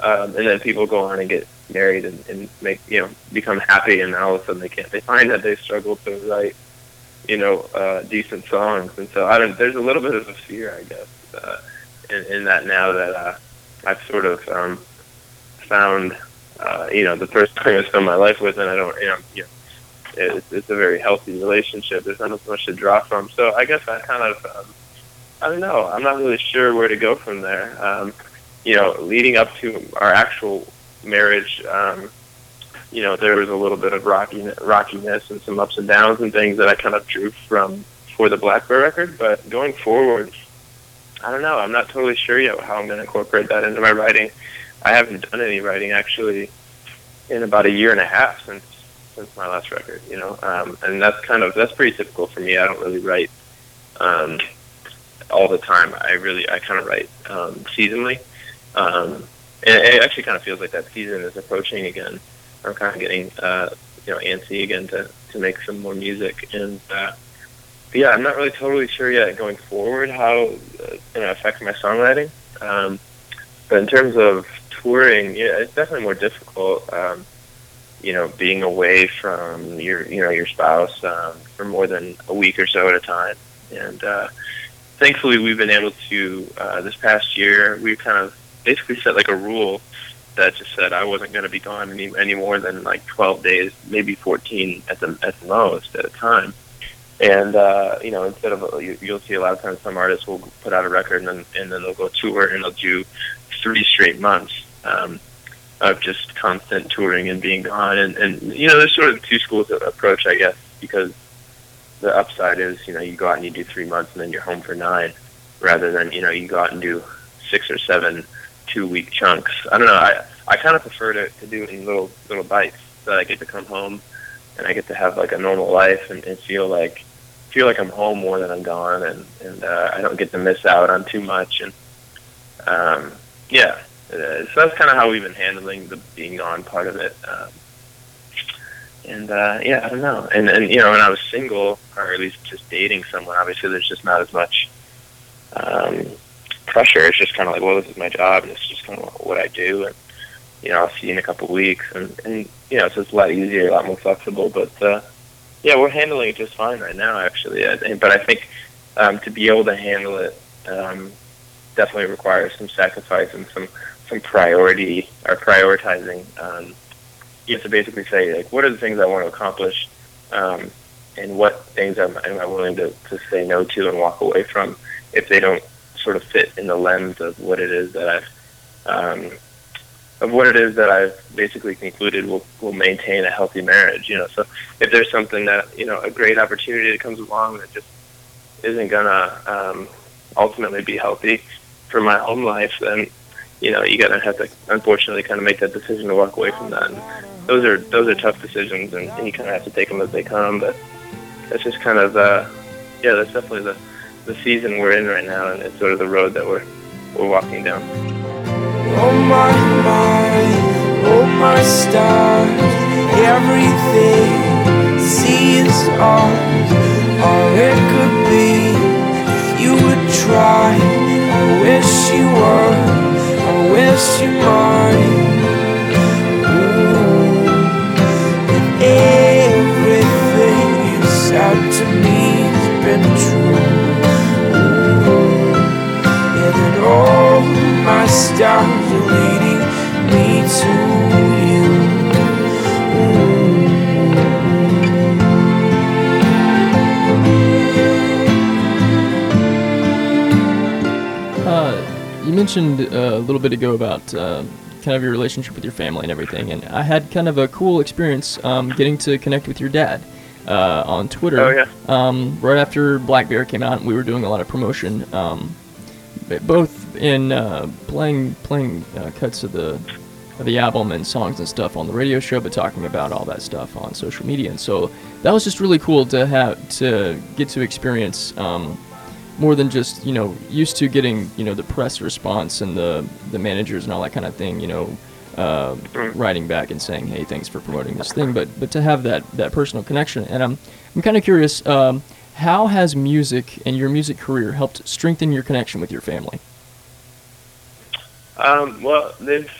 Um, 0.00 0.34
and 0.36 0.46
then 0.46 0.60
people 0.60 0.86
go 0.86 1.04
on 1.04 1.20
and 1.20 1.28
get 1.28 1.46
married 1.72 2.04
and, 2.04 2.26
and 2.28 2.48
make 2.60 2.80
you 2.88 3.00
know 3.00 3.10
become 3.32 3.58
happy, 3.60 4.00
and 4.00 4.14
all 4.14 4.34
of 4.34 4.42
a 4.42 4.44
sudden 4.44 4.60
they 4.60 4.68
can't. 4.68 4.90
They 4.90 5.00
find 5.00 5.30
that 5.30 5.42
they 5.42 5.56
struggle 5.56 5.96
to 5.96 6.16
write 6.28 6.56
you 7.28 7.36
know 7.36 7.60
uh, 7.74 8.02
decent 8.02 8.46
songs, 8.46 8.96
and 8.98 9.08
so 9.10 9.26
I 9.26 9.38
don't. 9.38 9.56
There's 9.56 9.76
a 9.76 9.80
little 9.80 10.02
bit 10.02 10.14
of 10.14 10.28
a 10.28 10.34
fear, 10.34 10.76
I 10.78 10.84
guess, 10.84 11.06
uh, 11.34 11.56
in, 12.10 12.24
in 12.32 12.44
that 12.44 12.66
now 12.66 12.92
that 12.92 13.14
uh, 13.14 13.34
I've 13.86 14.02
sort 14.04 14.24
of 14.24 14.46
um, 14.48 14.76
found 15.68 16.16
uh, 16.60 16.88
you 16.92 17.04
know 17.04 17.16
the 17.16 17.26
person 17.26 17.56
I 17.58 17.82
spend 17.84 18.04
my 18.04 18.14
life 18.14 18.40
with, 18.40 18.58
and 18.58 18.68
I 18.68 18.76
don't 18.76 18.98
you 19.00 19.06
know. 19.06 19.18
You 19.34 19.42
know 19.42 19.48
it's, 20.16 20.52
it's 20.52 20.70
a 20.70 20.76
very 20.76 20.98
healthy 20.98 21.32
relationship. 21.32 22.04
There's 22.04 22.20
not 22.20 22.32
as 22.32 22.46
much 22.46 22.66
to 22.66 22.72
draw 22.72 23.00
from. 23.00 23.28
So 23.30 23.54
I 23.54 23.64
guess 23.64 23.86
I 23.88 24.00
kind 24.00 24.22
of, 24.22 24.46
um, 24.56 24.74
I 25.40 25.48
don't 25.48 25.60
know. 25.60 25.86
I'm 25.86 26.02
not 26.02 26.16
really 26.16 26.38
sure 26.38 26.74
where 26.74 26.88
to 26.88 26.96
go 26.96 27.14
from 27.14 27.40
there. 27.40 27.82
Um, 27.84 28.12
you 28.64 28.76
know, 28.76 28.96
leading 29.00 29.36
up 29.36 29.54
to 29.56 29.88
our 29.96 30.12
actual 30.12 30.66
marriage, 31.04 31.64
um, 31.64 32.10
you 32.92 33.02
know, 33.02 33.16
there 33.16 33.36
was 33.36 33.48
a 33.48 33.56
little 33.56 33.78
bit 33.78 33.92
of 33.92 34.04
rockiness, 34.04 34.58
rockiness 34.60 35.30
and 35.30 35.40
some 35.42 35.58
ups 35.58 35.78
and 35.78 35.88
downs 35.88 36.20
and 36.20 36.32
things 36.32 36.58
that 36.58 36.68
I 36.68 36.74
kind 36.74 36.94
of 36.94 37.06
drew 37.06 37.30
from 37.30 37.84
for 38.16 38.28
the 38.28 38.36
Black 38.36 38.68
Bear 38.68 38.80
record. 38.80 39.18
But 39.18 39.48
going 39.48 39.72
forward, 39.72 40.32
I 41.24 41.30
don't 41.30 41.42
know. 41.42 41.58
I'm 41.58 41.72
not 41.72 41.88
totally 41.88 42.16
sure 42.16 42.40
yet 42.40 42.58
how 42.60 42.76
I'm 42.76 42.86
going 42.86 42.98
to 42.98 43.04
incorporate 43.04 43.48
that 43.48 43.64
into 43.64 43.80
my 43.80 43.92
writing. 43.92 44.30
I 44.82 44.90
haven't 44.92 45.30
done 45.30 45.40
any 45.40 45.60
writing 45.60 45.92
actually 45.92 46.50
in 47.30 47.42
about 47.42 47.66
a 47.66 47.70
year 47.70 47.92
and 47.92 48.00
a 48.00 48.06
half 48.06 48.44
since 48.44 48.64
since 49.14 49.36
my 49.36 49.46
last 49.46 49.70
record. 49.70 50.02
You 50.08 50.18
know, 50.18 50.38
um, 50.42 50.76
and 50.82 51.00
that's 51.00 51.20
kind 51.24 51.42
of 51.42 51.54
that's 51.54 51.72
pretty 51.72 51.96
typical 51.96 52.26
for 52.26 52.40
me. 52.40 52.56
I 52.56 52.66
don't 52.66 52.80
really 52.80 52.98
write 52.98 53.30
um, 54.00 54.40
all 55.30 55.48
the 55.48 55.58
time. 55.58 55.94
I 56.00 56.12
really 56.12 56.48
I 56.48 56.58
kind 56.58 56.80
of 56.80 56.86
write 56.86 57.08
um, 57.30 57.54
seasonally. 57.76 58.20
Um, 58.74 59.24
and 59.64 59.76
it 59.76 60.02
actually 60.02 60.24
kind 60.24 60.36
of 60.36 60.42
feels 60.42 60.60
like 60.60 60.72
that 60.72 60.90
season 60.92 61.22
is 61.22 61.36
approaching 61.36 61.86
again. 61.86 62.18
I'm 62.64 62.74
kind 62.74 62.94
of 62.94 63.00
getting, 63.00 63.30
uh, 63.38 63.70
you 64.06 64.12
know, 64.12 64.18
antsy 64.18 64.62
again 64.62 64.88
to, 64.88 65.10
to 65.30 65.38
make 65.38 65.60
some 65.60 65.80
more 65.80 65.94
music. 65.94 66.52
And, 66.52 66.80
uh, 66.90 67.12
yeah, 67.94 68.08
I'm 68.10 68.22
not 68.22 68.36
really 68.36 68.50
totally 68.50 68.88
sure 68.88 69.10
yet 69.10 69.36
going 69.36 69.56
forward 69.56 70.10
how 70.10 70.34
it's 70.34 71.04
going 71.12 71.26
to 71.26 71.30
affect 71.30 71.62
my 71.62 71.72
songwriting. 71.72 72.30
Um, 72.60 72.98
but 73.68 73.78
in 73.78 73.86
terms 73.86 74.16
of 74.16 74.46
touring, 74.70 75.34
yeah, 75.36 75.58
it's 75.58 75.74
definitely 75.74 76.04
more 76.04 76.14
difficult. 76.14 76.90
Um, 76.92 77.26
you 78.02 78.12
know, 78.12 78.28
being 78.36 78.62
away 78.62 79.06
from 79.06 79.78
your, 79.78 80.06
you 80.06 80.20
know, 80.20 80.30
your 80.30 80.46
spouse 80.46 81.04
um, 81.04 81.38
for 81.56 81.64
more 81.64 81.86
than 81.86 82.16
a 82.28 82.34
week 82.34 82.58
or 82.58 82.66
so 82.66 82.88
at 82.88 82.94
a 82.94 83.00
time. 83.00 83.36
And 83.72 84.02
uh, 84.02 84.28
thankfully, 84.98 85.38
we've 85.38 85.56
been 85.56 85.70
able 85.70 85.92
to. 86.08 86.52
Uh, 86.56 86.80
this 86.80 86.96
past 86.96 87.36
year, 87.36 87.78
we 87.80 87.96
kind 87.96 88.18
of 88.18 88.36
basically 88.64 89.00
set 89.00 89.14
like 89.14 89.28
a 89.28 89.36
rule 89.36 89.80
that 90.34 90.54
just 90.54 90.74
said 90.74 90.92
I 90.92 91.04
wasn't 91.04 91.32
going 91.32 91.44
to 91.44 91.48
be 91.48 91.60
gone 91.60 91.90
any, 91.90 92.16
any 92.18 92.34
more 92.34 92.58
than 92.58 92.82
like 92.82 93.04
12 93.06 93.42
days, 93.42 93.72
maybe 93.86 94.14
14 94.14 94.82
at 94.88 95.00
the 95.00 95.18
at 95.22 95.38
the 95.40 95.46
most 95.46 95.94
at 95.94 96.04
a 96.04 96.10
time. 96.10 96.54
And 97.22 97.54
uh, 97.54 98.00
you 98.02 98.10
know, 98.10 98.24
instead 98.24 98.50
of 98.50 98.82
you, 98.82 98.98
you'll 99.00 99.20
see 99.20 99.34
a 99.34 99.40
lot 99.40 99.52
of 99.52 99.62
times 99.62 99.80
some 99.80 99.96
artists 99.96 100.26
will 100.26 100.40
put 100.62 100.72
out 100.72 100.84
a 100.84 100.88
record 100.88 101.22
and 101.22 101.28
then 101.28 101.44
and 101.56 101.70
then 101.70 101.82
they'll 101.82 101.94
go 101.94 102.08
tour 102.08 102.52
and 102.52 102.64
they'll 102.64 102.72
do 102.72 103.04
three 103.62 103.84
straight 103.84 104.18
months 104.18 104.64
um, 104.84 105.20
of 105.80 106.00
just 106.00 106.34
constant 106.34 106.90
touring 106.90 107.28
and 107.28 107.40
being 107.40 107.62
gone. 107.62 107.96
And 107.96 108.16
and 108.16 108.42
you 108.42 108.66
know, 108.66 108.76
there's 108.76 108.94
sort 108.94 109.10
of 109.10 109.22
two 109.22 109.38
schools 109.38 109.70
of 109.70 109.82
approach, 109.82 110.26
I 110.26 110.34
guess, 110.34 110.56
because 110.80 111.14
the 112.00 112.14
upside 112.14 112.58
is 112.58 112.86
you 112.88 112.94
know 112.94 113.00
you 113.00 113.14
go 113.14 113.28
out 113.28 113.36
and 113.36 113.44
you 113.44 113.52
do 113.52 113.62
three 113.62 113.86
months 113.86 114.12
and 114.14 114.20
then 114.20 114.32
you're 114.32 114.42
home 114.42 114.60
for 114.60 114.74
nine, 114.74 115.12
rather 115.60 115.92
than 115.92 116.10
you 116.10 116.22
know 116.22 116.30
you 116.30 116.48
go 116.48 116.58
out 116.58 116.72
and 116.72 116.82
do 116.82 117.04
six 117.48 117.70
or 117.70 117.78
seven 117.78 118.26
two 118.66 118.88
week 118.88 119.12
chunks. 119.12 119.52
I 119.70 119.78
don't 119.78 119.86
know. 119.86 119.94
I 119.94 120.24
I 120.48 120.56
kind 120.56 120.74
of 120.74 120.82
prefer 120.82 121.12
to, 121.12 121.28
to 121.28 121.46
do 121.46 121.62
it 121.62 121.70
in 121.70 121.86
little 121.86 122.10
little 122.28 122.42
bites 122.42 122.78
so 123.04 123.12
that 123.12 123.20
I 123.20 123.24
get 123.24 123.38
to 123.38 123.46
come 123.46 123.66
home 123.66 124.02
and 124.58 124.66
I 124.66 124.72
get 124.72 124.88
to 124.88 124.94
have 124.94 125.16
like 125.16 125.30
a 125.30 125.38
normal 125.38 125.70
life 125.70 126.10
and, 126.10 126.24
and 126.24 126.36
feel 126.36 126.66
like 126.66 127.04
feel 127.52 127.66
like 127.66 127.78
I'm 127.78 127.90
home 127.90 128.18
more 128.18 128.38
than 128.38 128.50
I'm 128.50 128.62
gone 128.62 129.02
and 129.02 129.24
and 129.44 129.64
uh, 129.64 129.90
I 129.94 130.00
don't 130.00 130.18
get 130.18 130.32
to 130.32 130.38
miss 130.38 130.64
out 130.64 130.90
on 130.90 131.04
too 131.04 131.20
much 131.20 131.60
and 131.60 131.72
um, 132.66 133.12
yeah. 133.48 133.78
Uh, 134.12 134.44
so 134.46 134.52
that's 134.56 134.76
kind 134.76 134.90
of 134.90 134.96
how 134.96 135.10
we've 135.10 135.22
been 135.22 135.34
handling 135.34 135.88
the 135.88 135.96
being 136.14 136.36
gone 136.36 136.62
part 136.64 136.86
of 136.86 136.96
it. 136.96 137.16
Um, 137.26 137.48
and 139.04 139.30
uh, 139.30 139.58
yeah, 139.62 139.84
I 139.84 139.88
don't 139.88 140.00
know. 140.00 140.28
And 140.34 140.48
and 140.48 140.70
you 140.70 140.76
know, 140.76 140.90
when 140.90 141.00
I 141.00 141.08
was 141.08 141.20
single, 141.30 141.78
or 141.96 142.12
at 142.12 142.20
least 142.20 142.42
just 142.44 142.68
dating 142.70 143.04
someone, 143.04 143.36
obviously 143.36 143.70
there's 143.70 143.88
just 143.88 144.04
not 144.04 144.20
as 144.20 144.32
much 144.32 144.68
um, 145.54 146.06
pressure. 146.66 147.00
It's 147.00 147.18
just 147.18 147.34
kind 147.34 147.48
of 147.48 147.54
like, 147.54 147.62
well, 147.62 147.76
this 147.76 147.90
is 147.90 147.96
my 147.96 148.08
job, 148.08 148.44
and 148.44 148.52
it's 148.52 148.68
just 148.68 148.84
kind 148.84 148.98
of 148.98 149.12
what 149.20 149.38
I 149.38 149.48
do, 149.48 149.86
and 149.86 149.94
you 150.62 150.70
know, 150.70 150.80
I'll 150.80 150.90
see 150.90 151.08
you 151.08 151.12
in 151.14 151.18
a 151.18 151.22
couple 151.22 151.46
of 151.46 151.52
weeks, 151.52 151.90
and 151.94 152.18
and 152.24 152.48
you 152.70 152.78
know, 152.78 152.88
so 152.88 153.00
it's 153.00 153.12
a 153.12 153.16
lot 153.16 153.30
easier, 153.30 153.68
a 153.68 153.72
lot 153.72 153.86
more 153.86 153.96
flexible. 153.96 154.50
But 154.50 154.82
uh, 154.82 155.00
yeah, 155.62 155.76
we're 155.76 155.88
handling 155.88 156.30
it 156.30 156.36
just 156.36 156.54
fine 156.54 156.80
right 156.80 156.96
now, 156.96 157.18
actually. 157.18 157.62
But 157.96 158.10
I 158.10 158.18
think 158.18 158.48
um, 158.96 159.18
to 159.20 159.30
be 159.30 159.48
able 159.48 159.64
to 159.64 159.76
handle 159.76 160.16
it 160.18 160.40
um, 160.68 161.12
definitely 161.76 162.10
requires 162.10 162.54
some 162.56 162.68
sacrifice 162.68 163.32
and 163.34 163.46
some 163.48 163.68
some 164.08 164.20
priority 164.20 165.08
or 165.26 165.36
prioritizing. 165.36 166.24
Um, 166.40 166.74
you 167.46 167.54
have 167.56 167.62
to 167.62 167.68
basically 167.68 168.04
say 168.04 168.36
like, 168.36 168.52
what 168.52 168.64
are 168.64 168.70
the 168.70 168.76
things 168.76 168.98
I 168.98 169.06
want 169.06 169.24
to 169.24 169.28
accomplish, 169.28 169.88
um, 170.32 170.70
and 171.16 171.38
what 171.38 171.64
things 171.66 171.98
am, 171.98 172.18
am 172.24 172.38
I 172.38 172.46
willing 172.46 172.76
to, 172.76 172.90
to 172.90 173.18
say 173.30 173.46
no 173.46 173.64
to 173.64 173.88
and 173.88 173.98
walk 173.98 174.20
away 174.20 174.42
from 174.42 174.76
if 175.12 175.28
they 175.28 175.40
don't 175.40 175.62
sort 175.96 176.16
of 176.16 176.24
fit 176.24 176.52
in 176.58 176.66
the 176.66 176.76
lens 176.76 177.20
of 177.20 177.38
what 177.38 177.60
it 177.60 177.70
is 177.70 177.92
that 177.92 178.08
I've 178.08 178.28
um, 178.84 179.30
of 180.22 180.30
what 180.30 180.46
it 180.46 180.54
is 180.54 180.76
that 180.76 180.88
I've 180.88 181.20
basically 181.34 181.74
concluded 181.74 182.26
will 182.26 182.46
will 182.60 182.72
maintain 182.72 183.24
a 183.24 183.30
healthy 183.30 183.60
marriage. 183.60 184.08
You 184.08 184.18
know, 184.18 184.28
so 184.28 184.46
if 184.80 184.92
there's 184.92 185.10
something 185.10 185.44
that 185.46 185.76
you 185.76 185.84
know 185.84 186.00
a 186.00 186.10
great 186.10 186.38
opportunity 186.38 186.92
that 186.92 187.00
comes 187.00 187.18
along 187.18 187.58
that 187.58 187.72
just 187.72 187.88
isn't 188.62 188.88
gonna 188.88 189.40
um, 189.46 189.88
ultimately 190.36 190.82
be 190.82 190.96
healthy 190.96 191.42
for 191.88 192.00
my 192.00 192.18
home 192.18 192.44
life, 192.44 192.72
then 192.80 193.08
you 193.60 193.72
know 193.72 193.82
you 193.82 193.98
gotta 193.98 194.20
have 194.20 194.36
to 194.38 194.48
unfortunately 194.68 195.24
kind 195.24 195.38
of 195.38 195.44
make 195.44 195.58
that 195.58 195.72
decision 195.72 196.06
to 196.08 196.14
walk 196.14 196.36
away 196.36 196.52
from 196.52 196.70
that. 196.70 196.90
And 196.90 197.02
those 197.46 197.64
are 197.64 197.78
those 197.78 198.06
are 198.06 198.14
tough 198.14 198.40
decisions, 198.40 198.94
and, 198.94 199.08
and 199.10 199.26
you 199.26 199.32
kind 199.32 199.48
of 199.48 199.54
have 199.56 199.64
to 199.64 199.70
take 199.70 199.88
them 199.88 200.00
as 200.00 200.12
they 200.12 200.22
come. 200.22 200.60
But 200.60 200.76
that's 201.48 201.64
just 201.64 201.80
kind 201.80 201.98
of 201.98 202.16
uh, 202.16 202.48
yeah, 203.02 203.14
that's 203.14 203.32
definitely 203.32 203.62
the 203.62 203.76
the 204.26 204.36
season 204.44 204.78
we're 204.78 204.96
in 204.96 205.06
right 205.06 205.24
now, 205.24 205.50
and 205.50 205.62
it's 205.62 205.76
sort 205.80 205.92
of 205.92 205.98
the 205.98 206.08
road 206.08 206.32
that 206.34 206.46
we're 206.46 206.64
we're 207.16 207.28
walking 207.28 207.64
down. 207.64 208.21
Oh 208.94 209.12
my 209.12 209.52
mind, 209.82 210.64
oh 211.06 211.26
my 211.40 211.60
stars, 211.62 212.72
everything 213.34 214.98
seems 215.00 215.76
ours, 215.98 216.70
all 217.24 217.48
it 217.56 217.78
could 217.92 218.16
be. 218.28 218.52
If 219.38 219.60
you 219.60 219.72
would 219.72 220.04
try, 220.24 220.76
I 220.76 221.60
wish 221.62 222.12
you 222.12 222.26
were, 222.40 222.76
I 223.48 223.72
wish 223.72 224.20
you 224.20 224.30
might. 224.30 225.31
Little 253.32 253.42
bit 253.42 253.52
ago 253.52 253.74
about 253.74 254.14
uh, 254.14 254.44
kind 254.82 254.96
of 254.96 255.02
your 255.02 255.12
relationship 255.12 255.54
with 255.54 255.64
your 255.64 255.72
family 255.72 256.02
and 256.02 256.10
everything, 256.10 256.52
and 256.52 256.64
I 256.66 256.82
had 256.82 257.10
kind 257.10 257.28
of 257.28 257.38
a 257.38 257.48
cool 257.48 257.80
experience 257.80 258.42
um, 258.44 258.70
getting 258.70 258.98
to 258.98 259.18
connect 259.18 259.48
with 259.48 259.60
your 259.60 259.70
dad 259.70 260.02
uh, 260.46 260.82
on 260.86 261.08
Twitter. 261.08 261.40
Oh, 261.40 261.50
yeah. 261.50 261.66
Um, 261.88 262.38
right 262.40 262.58
after 262.58 262.98
Black 262.98 263.28
Bear 263.28 263.44
came 263.44 263.62
out, 263.62 263.78
and 263.78 263.86
we 263.86 263.94
were 263.94 264.02
doing 264.02 264.24
a 264.24 264.28
lot 264.28 264.40
of 264.40 264.48
promotion, 264.48 265.06
um, 265.14 265.54
both 266.42 266.96
in 266.96 267.32
uh, 267.32 267.70
playing 267.86 268.34
playing 268.42 268.84
uh, 268.96 269.10
cuts 269.16 269.44
of 269.44 269.52
the 269.52 269.80
of 270.38 270.46
the 270.46 270.58
album 270.58 270.92
and 270.92 271.06
songs 271.06 271.38
and 271.38 271.48
stuff 271.48 271.76
on 271.76 271.86
the 271.86 271.92
radio 271.92 272.20
show, 272.20 272.40
but 272.40 272.52
talking 272.52 272.84
about 272.84 273.12
all 273.12 273.24
that 273.24 273.42
stuff 273.42 273.76
on 273.76 273.94
social 273.94 274.26
media. 274.26 274.50
And 274.50 274.60
so 274.60 274.90
that 275.22 275.30
was 275.30 275.44
just 275.44 275.60
really 275.60 275.78
cool 275.78 276.04
to 276.06 276.26
have 276.26 276.68
to 276.80 277.20
get 277.36 277.48
to 277.50 277.60
experience. 277.60 278.36
Um, 278.36 278.78
more 279.38 279.54
than 279.54 279.70
just 279.70 280.04
you 280.04 280.12
know 280.12 280.36
used 280.48 280.76
to 280.76 280.88
getting 280.88 281.30
you 281.36 281.44
know 281.44 281.54
the 281.54 281.62
press 281.62 282.00
response 282.00 282.60
and 282.60 282.76
the 282.76 283.06
the 283.30 283.38
managers 283.38 283.84
and 283.84 283.92
all 283.92 284.02
that 284.02 284.12
kind 284.12 284.26
of 284.26 284.34
thing 284.34 284.60
you 284.60 284.66
know 284.66 284.96
uh, 285.36 285.74
writing 286.14 286.46
back 286.46 286.70
and 286.70 286.80
saying 286.80 287.06
hey 287.06 287.24
thanks 287.24 287.48
for 287.48 287.60
promoting 287.60 287.96
this 287.96 288.12
thing 288.12 288.32
but 288.32 288.48
but 288.60 288.70
to 288.70 288.82
have 288.82 289.02
that 289.02 289.28
that 289.32 289.52
personal 289.52 289.82
connection. 289.82 290.24
And 290.24 290.42
I'm 290.42 290.58
I'm 290.94 291.02
kind 291.02 291.16
of 291.16 291.24
curious 291.24 291.64
um, 291.66 292.02
how 292.34 292.66
has 292.66 292.96
music 292.96 293.60
and 293.66 293.76
your 293.76 293.88
music 293.88 294.18
career 294.18 294.52
helped 294.52 294.86
strengthen 294.86 295.32
your 295.32 295.42
connection 295.42 295.80
with 295.80 295.92
your 295.92 296.00
family? 296.00 296.38
Um, 298.36 298.82
well, 298.82 299.14
they've, 299.20 299.50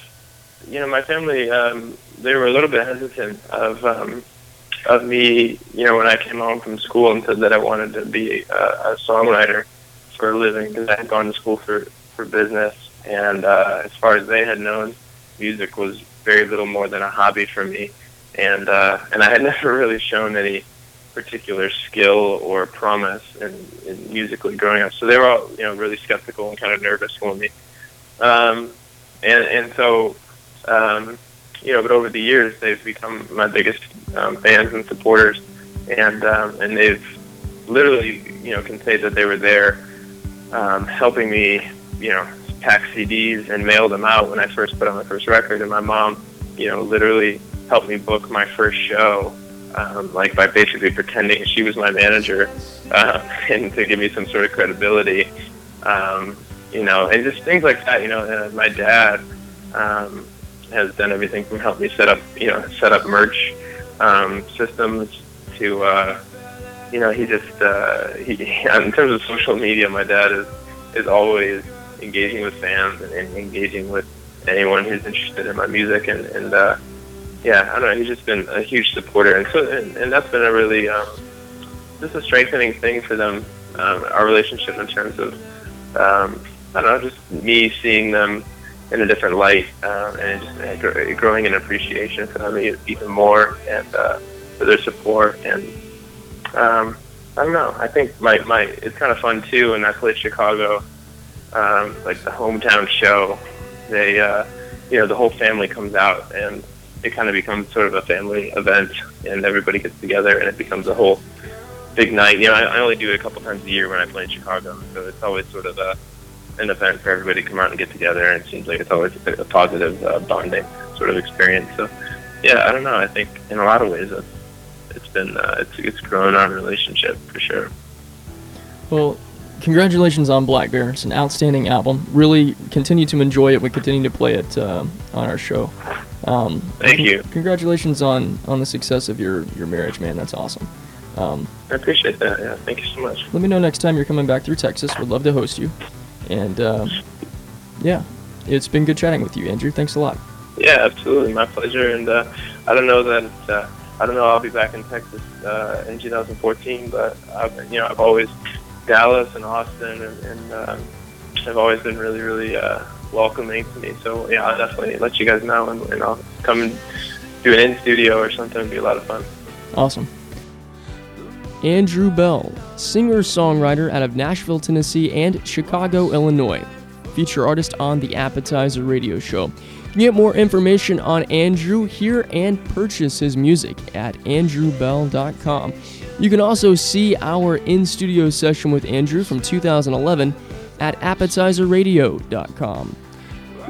you 0.69 0.81
know, 0.81 0.87
my 0.87 1.03
family, 1.03 1.51
um, 1.51 1.97
they 2.19 2.35
were 2.35 2.47
a 2.47 2.51
little 2.51 2.69
bit 2.69 2.87
hesitant 2.87 3.39
of, 3.51 3.85
um, 3.85 4.25
of 4.87 5.05
me, 5.05 5.59
you 5.75 5.85
know, 5.85 5.97
when 5.97 6.07
I 6.07 6.17
came 6.17 6.39
home 6.39 6.61
from 6.61 6.79
school 6.79 7.13
and 7.13 7.25
said 7.25 7.41
that 7.41 7.53
I 7.53 7.59
wanted 7.59 7.93
to 7.95 8.07
be 8.07 8.43
a, 8.43 8.55
a 8.55 8.97
songwriter 8.97 9.65
for 10.17 10.31
a 10.31 10.39
living 10.39 10.69
because 10.69 10.89
I 10.89 10.97
had 10.97 11.09
gone 11.09 11.27
to 11.27 11.33
school 11.33 11.57
for, 11.57 11.81
for 12.17 12.25
business. 12.25 12.75
And 13.05 13.45
uh, 13.45 13.83
as 13.85 13.93
far 13.93 14.17
as 14.17 14.27
they 14.27 14.45
had 14.45 14.61
known, 14.61 14.95
music 15.39 15.77
was 15.77 16.01
very 16.25 16.47
little 16.47 16.67
more 16.67 16.89
than 16.89 17.03
a 17.03 17.11
hobby 17.11 17.47
for 17.47 17.65
me. 17.65 17.91
And, 18.37 18.69
uh, 18.69 18.99
and 19.13 19.23
I 19.23 19.31
had 19.31 19.43
never 19.43 19.77
really 19.77 19.99
shown 19.99 20.37
any 20.37 20.65
particular 21.15 21.71
skill 21.71 22.41
or 22.43 22.67
promise 22.67 23.23
in, 23.37 23.67
in 23.87 24.13
musically 24.13 24.57
growing 24.57 24.83
up. 24.83 24.93
So 24.93 25.07
they 25.07 25.19
were 25.19 25.29
all, 25.29 25.51
you 25.51 25.65
know, 25.65 25.75
really 25.75 25.97
skeptical 25.99 26.49
and 26.49 26.59
kind 26.59 26.73
of 26.73 26.83
nervous 26.83 27.15
for 27.17 27.35
me. 27.35 27.51
Um, 28.21 28.71
and 29.23 29.45
and 29.45 29.75
so 29.75 30.17
um, 30.67 31.19
you 31.65 31.73
know, 31.73 31.83
but 31.83 31.91
over 31.91 32.09
the 32.09 32.21
years 32.21 32.59
they've 32.61 32.83
become 32.85 33.27
my 33.35 33.47
biggest 33.47 33.83
um, 34.17 34.37
fans 34.37 34.73
and 34.73 34.85
supporters, 34.87 35.41
and 35.89 36.25
um, 36.25 36.61
and 36.61 36.77
they've 36.77 37.05
literally 37.69 38.19
you 38.43 38.51
know 38.51 38.63
can 38.63 38.81
say 38.83 38.97
that 38.97 39.15
they 39.15 39.25
were 39.25 39.37
there 39.37 39.79
um, 40.53 40.87
helping 40.87 41.31
me 41.31 41.67
you 41.99 42.11
know 42.11 42.27
pack 42.61 42.83
CDs 42.95 43.49
and 43.51 43.65
mail 43.65 43.89
them 43.89 44.05
out 44.05 44.31
when 44.31 44.39
I 44.39 44.47
first 44.47 44.79
put 44.79 44.89
on 44.89 44.97
my 44.97 45.05
first 45.05 45.27
record, 45.27 45.61
and 45.61 45.71
my 45.71 45.81
mom 45.81 46.23
you 46.57 46.69
know 46.69 46.83
literally 46.83 47.41
helped 47.69 47.89
me 47.89 47.97
book 47.97 48.31
my 48.31 48.45
first 48.45 48.79
show. 48.79 49.33
Um, 49.75 50.13
like 50.13 50.37
by 50.37 50.49
basically 50.49 50.91
pretending 50.91 51.47
she 51.47 51.63
was 51.63 51.77
my 51.77 51.91
manager, 51.91 52.51
uh, 52.91 53.27
and 53.49 53.73
to 53.73 53.87
give 53.87 53.99
me 53.99 54.11
some 54.11 54.27
sort 54.27 54.45
of 54.45 54.53
credibility, 54.53 55.27
um, 55.85 56.37
you 56.71 56.85
know, 56.85 57.09
and 57.09 57.25
just 57.25 57.43
things 57.43 57.65
like 57.65 57.83
that. 57.87 58.03
You 58.03 58.09
know, 58.09 58.19
uh, 58.19 58.51
my 58.51 58.69
dad 58.69 59.21
um, 59.75 60.27
has 60.73 60.95
done 60.97 61.13
everything 61.13 61.45
from 61.45 61.59
help 61.59 61.81
me 61.81 61.89
set 61.89 62.09
up, 62.09 62.19
you 62.37 62.49
know, 62.49 62.67
set 62.81 62.93
up 62.93 63.07
merch 63.07 63.55
um, 64.01 64.45
systems 64.57 65.23
to, 65.59 65.83
uh, 65.83 66.19
you 66.91 67.01
know, 67.01 67.11
he 67.11 67.27
just 67.27 67.63
uh, 67.63 68.15
he 68.15 68.33
in 68.75 68.93
terms 68.93 69.13
of 69.13 69.23
social 69.23 69.57
media, 69.57 69.89
my 69.89 70.05
dad 70.05 70.33
is 70.33 70.47
is 70.95 71.07
always 71.07 71.65
engaging 72.01 72.43
with 72.43 72.55
fans 72.55 73.01
and, 73.01 73.13
and 73.13 73.37
engaging 73.37 73.91
with 73.91 74.07
anyone 74.49 74.85
who's 74.85 75.05
interested 75.05 75.47
in 75.47 75.57
my 75.57 75.67
music, 75.67 76.09
and 76.09 76.27
and 76.27 76.53
uh, 76.53 76.77
yeah, 77.45 77.71
I 77.75 77.79
don't 77.79 77.91
know. 77.91 77.97
He's 77.97 78.09
just 78.09 78.27
been 78.27 78.49
a 78.49 78.63
huge 78.63 78.93
supporter, 78.93 79.37
and 79.37 79.47
so 79.53 79.67
and, 79.71 79.97
and 79.97 80.13
that's 80.13 80.29
been 80.31 80.43
a 80.43 80.53
really 80.53 80.89
um, 80.89 81.07
just 82.01 82.15
a 82.15 82.23
strengthening 82.23 82.75
thing 82.75 83.01
for 83.01 83.17
them. 83.17 83.45
Um, 83.75 84.05
our 84.13 84.27
relationship 84.27 84.77
in 84.77 84.87
terms 84.87 85.19
of 85.19 85.33
um, 85.97 86.45
I 86.75 86.83
don't 86.83 87.03
know, 87.03 87.09
just 87.09 87.31
me 87.31 87.73
seeing 87.83 88.11
them 88.11 88.45
in 88.93 89.01
a 89.01 89.07
different 89.07 89.37
light 89.37 89.67
um, 89.83 90.19
and 90.21 90.43
just 90.43 90.61
uh, 90.61 91.15
growing 91.15 91.47
in 91.47 91.55
appreciation 91.55 92.27
for 92.27 92.39
them 92.39 92.77
even 92.87 93.09
more 93.09 93.59
and 93.69 93.95
uh, 93.95 94.19
for 94.59 94.65
their 94.67 94.79
support 94.79 95.41
and 95.45 95.63
um, 96.55 96.97
I 97.37 97.45
don't 97.45 97.53
know. 97.55 97.75
I 97.79 97.89
think 97.89 98.21
my 98.21 98.39
my 98.41 98.63
it's 98.63 98.97
kind 98.97 99.11
of 99.11 99.19
fun 99.19 99.43
too. 99.43 99.71
When 99.73 99.85
I 99.85 99.93
played 99.93 100.19
Chicago, 100.19 100.83
um, 101.53 101.97
like 102.05 102.23
the 102.25 102.31
hometown 102.31 102.87
show, 102.89 103.39
they 103.89 104.21
uh, 104.21 104.45
you 104.91 104.99
know 104.99 105.07
the 105.07 105.15
whole 105.15 105.31
family 105.31 105.67
comes 105.67 105.95
out 105.95 106.35
and 106.35 106.63
it 107.03 107.11
kind 107.11 107.29
of 107.29 107.33
becomes 107.33 107.73
sort 107.73 107.87
of 107.87 107.95
a 107.95 108.03
family 108.03 108.51
event 108.51 108.93
and 109.27 109.45
everybody 109.45 109.79
gets 109.79 109.99
together 110.01 110.39
and 110.39 110.49
it 110.49 110.59
becomes 110.59 110.87
a 110.87 110.95
whole 110.95 111.21
big 111.95 112.13
night. 112.13 112.39
You 112.39 112.49
know, 112.49 112.55
I, 112.55 112.65
I 112.65 112.79
only 112.81 112.97
do 112.97 113.11
it 113.11 113.15
a 113.19 113.23
couple 113.23 113.41
times 113.41 113.65
a 113.65 113.71
year 113.71 113.89
when 113.89 113.99
I 113.99 114.07
play 114.07 114.25
in 114.25 114.31
Chicago, 114.31 114.79
so 114.93 115.07
it's 115.07 115.23
always 115.23 115.47
sort 115.49 115.65
of 115.65 115.79
a 115.79 115.97
an 116.59 116.71
event 116.71 117.01
for 117.01 117.11
everybody 117.11 117.43
to 117.43 117.49
come 117.49 117.59
out 117.59 117.71
and 117.71 117.79
get 117.79 117.91
together, 117.91 118.25
and 118.31 118.43
it 118.43 118.49
seems 118.49 118.67
like 118.67 118.81
it's 118.81 118.91
always 118.91 119.13
a, 119.27 119.33
a 119.33 119.45
positive 119.45 120.03
uh, 120.05 120.19
bonding 120.21 120.65
sort 120.97 121.11
of 121.11 121.17
experience. 121.17 121.69
So, 121.77 121.89
yeah, 122.43 122.67
I 122.67 122.73
don't 122.73 122.83
know. 122.83 122.97
I 122.97 123.07
think 123.07 123.29
in 123.51 123.59
a 123.59 123.65
lot 123.65 123.83
of 123.83 123.91
ways 123.91 124.13
it's, 124.13 124.27
it's 124.91 125.09
been 125.09 125.37
uh, 125.37 125.57
it's 125.61 125.79
it's 125.79 126.01
grown 126.01 126.35
our 126.35 126.51
relationship 126.51 127.17
for 127.17 127.41
sure. 127.41 127.71
Well, 128.91 129.19
congratulations 129.63 130.29
on 130.29 130.45
Black 130.45 130.71
Bear. 130.71 130.91
It's 130.91 131.05
an 131.05 131.13
outstanding 131.13 131.69
album. 131.69 132.07
Really 132.13 132.55
continue 132.71 133.07
to 133.07 133.21
enjoy 133.21 133.55
it. 133.55 133.63
We 133.63 133.71
continue 133.71 134.03
to 134.03 134.11
play 134.11 134.35
it 134.35 134.59
uh, 134.59 134.85
on 135.15 135.31
our 135.31 135.39
show. 135.39 135.71
Um, 136.27 136.61
Thank 136.79 137.01
you. 137.01 137.23
Congratulations 137.31 138.03
on 138.03 138.39
on 138.47 138.61
the 138.61 138.67
success 138.67 139.09
of 139.09 139.19
your 139.19 139.45
your 139.57 139.67
marriage, 139.67 139.99
man. 140.01 140.17
That's 140.17 140.35
awesome. 140.35 140.69
Um, 141.17 141.47
I 141.71 141.75
appreciate 141.75 142.19
that. 142.21 142.39
Yeah, 142.39 142.55
thank 142.57 142.81
you 142.81 142.87
so 142.87 143.01
much. 143.01 143.25
Let 143.33 143.43
me 143.43 143.49
know 143.49 143.59
next 143.59 143.79
time 143.79 143.97
you're 143.97 144.05
coming 144.05 144.27
back 144.27 144.43
through 144.43 144.57
Texas. 144.57 144.97
We'd 144.99 145.09
love 145.09 145.25
to 145.25 145.33
host 145.33 145.59
you. 145.59 145.71
And 146.31 146.61
uh, 146.61 146.87
yeah, 147.83 148.03
it's 148.47 148.69
been 148.69 148.85
good 148.85 148.97
chatting 148.97 149.23
with 149.23 149.37
you, 149.37 149.49
Andrew. 149.49 149.71
Thanks 149.71 149.95
a 149.95 150.01
lot. 150.01 150.19
Yeah, 150.57 150.79
absolutely, 150.81 151.33
my 151.33 151.47
pleasure. 151.47 151.95
And 151.95 152.09
uh, 152.09 152.31
I 152.67 152.75
don't 152.75 152.87
know 152.87 153.03
that 153.03 153.49
uh, 153.49 153.69
I 154.01 154.07
don't 154.07 154.15
know 154.15 154.25
I'll 154.25 154.41
be 154.41 154.51
back 154.51 154.75
in 154.75 154.85
Texas 154.85 155.23
uh, 155.45 155.85
in 155.89 155.99
2014, 155.99 156.91
but 156.91 157.17
I've, 157.35 157.73
you 157.73 157.79
know 157.79 157.87
I've 157.87 158.01
always 158.01 158.29
Dallas 158.87 159.35
and 159.35 159.45
Austin 159.45 160.03
and, 160.03 160.25
and 160.25 160.53
um, 160.53 160.81
have 161.45 161.57
always 161.57 161.83
been 161.83 161.99
really 161.99 162.21
really 162.21 162.57
uh, 162.57 162.85
welcoming 163.13 163.65
to 163.65 163.79
me. 163.79 163.95
So 164.03 164.29
yeah, 164.31 164.45
I'll 164.45 164.59
definitely 164.59 164.97
let 164.99 165.19
you 165.19 165.27
guys 165.27 165.43
know, 165.43 165.69
and, 165.71 165.81
and 165.93 166.03
I'll 166.03 166.19
come 166.43 166.63
and 166.63 166.79
do 167.43 167.53
an 167.53 167.61
in 167.61 167.79
studio 167.81 168.19
or 168.19 168.31
something. 168.31 168.59
It'd 168.59 168.71
be 168.71 168.77
a 168.77 168.83
lot 168.83 168.97
of 168.97 169.05
fun. 169.05 169.25
Awesome. 169.75 170.07
Andrew 171.63 172.11
Belle, 172.11 172.53
singer 172.83 173.19
songwriter 173.19 173.91
out 173.91 174.03
of 174.03 174.17
Nashville, 174.17 174.59
Tennessee, 174.61 175.13
and 175.13 175.47
Chicago, 175.47 176.13
Illinois. 176.13 176.65
Feature 177.15 177.47
artist 177.47 177.75
on 177.79 178.01
the 178.01 178.17
Appetizer 178.17 178.83
Radio 178.83 179.19
Show. 179.19 179.47
You 179.47 179.53
can 179.93 180.01
get 180.01 180.15
more 180.15 180.35
information 180.35 180.99
on 180.99 181.25
Andrew, 181.25 181.85
hear 181.85 182.27
and 182.33 182.65
purchase 182.71 183.19
his 183.19 183.37
music 183.37 183.77
at 183.95 184.15
andrewbelle.com. 184.25 185.73
You 186.19 186.31
can 186.31 186.41
also 186.41 186.75
see 186.75 187.15
our 187.17 187.57
in 187.57 187.85
studio 187.85 188.31
session 188.31 188.71
with 188.71 188.85
Andrew 188.87 189.23
from 189.25 189.41
2011 189.41 190.35
at 190.81 190.99
appetizerradio.com. 191.01 192.97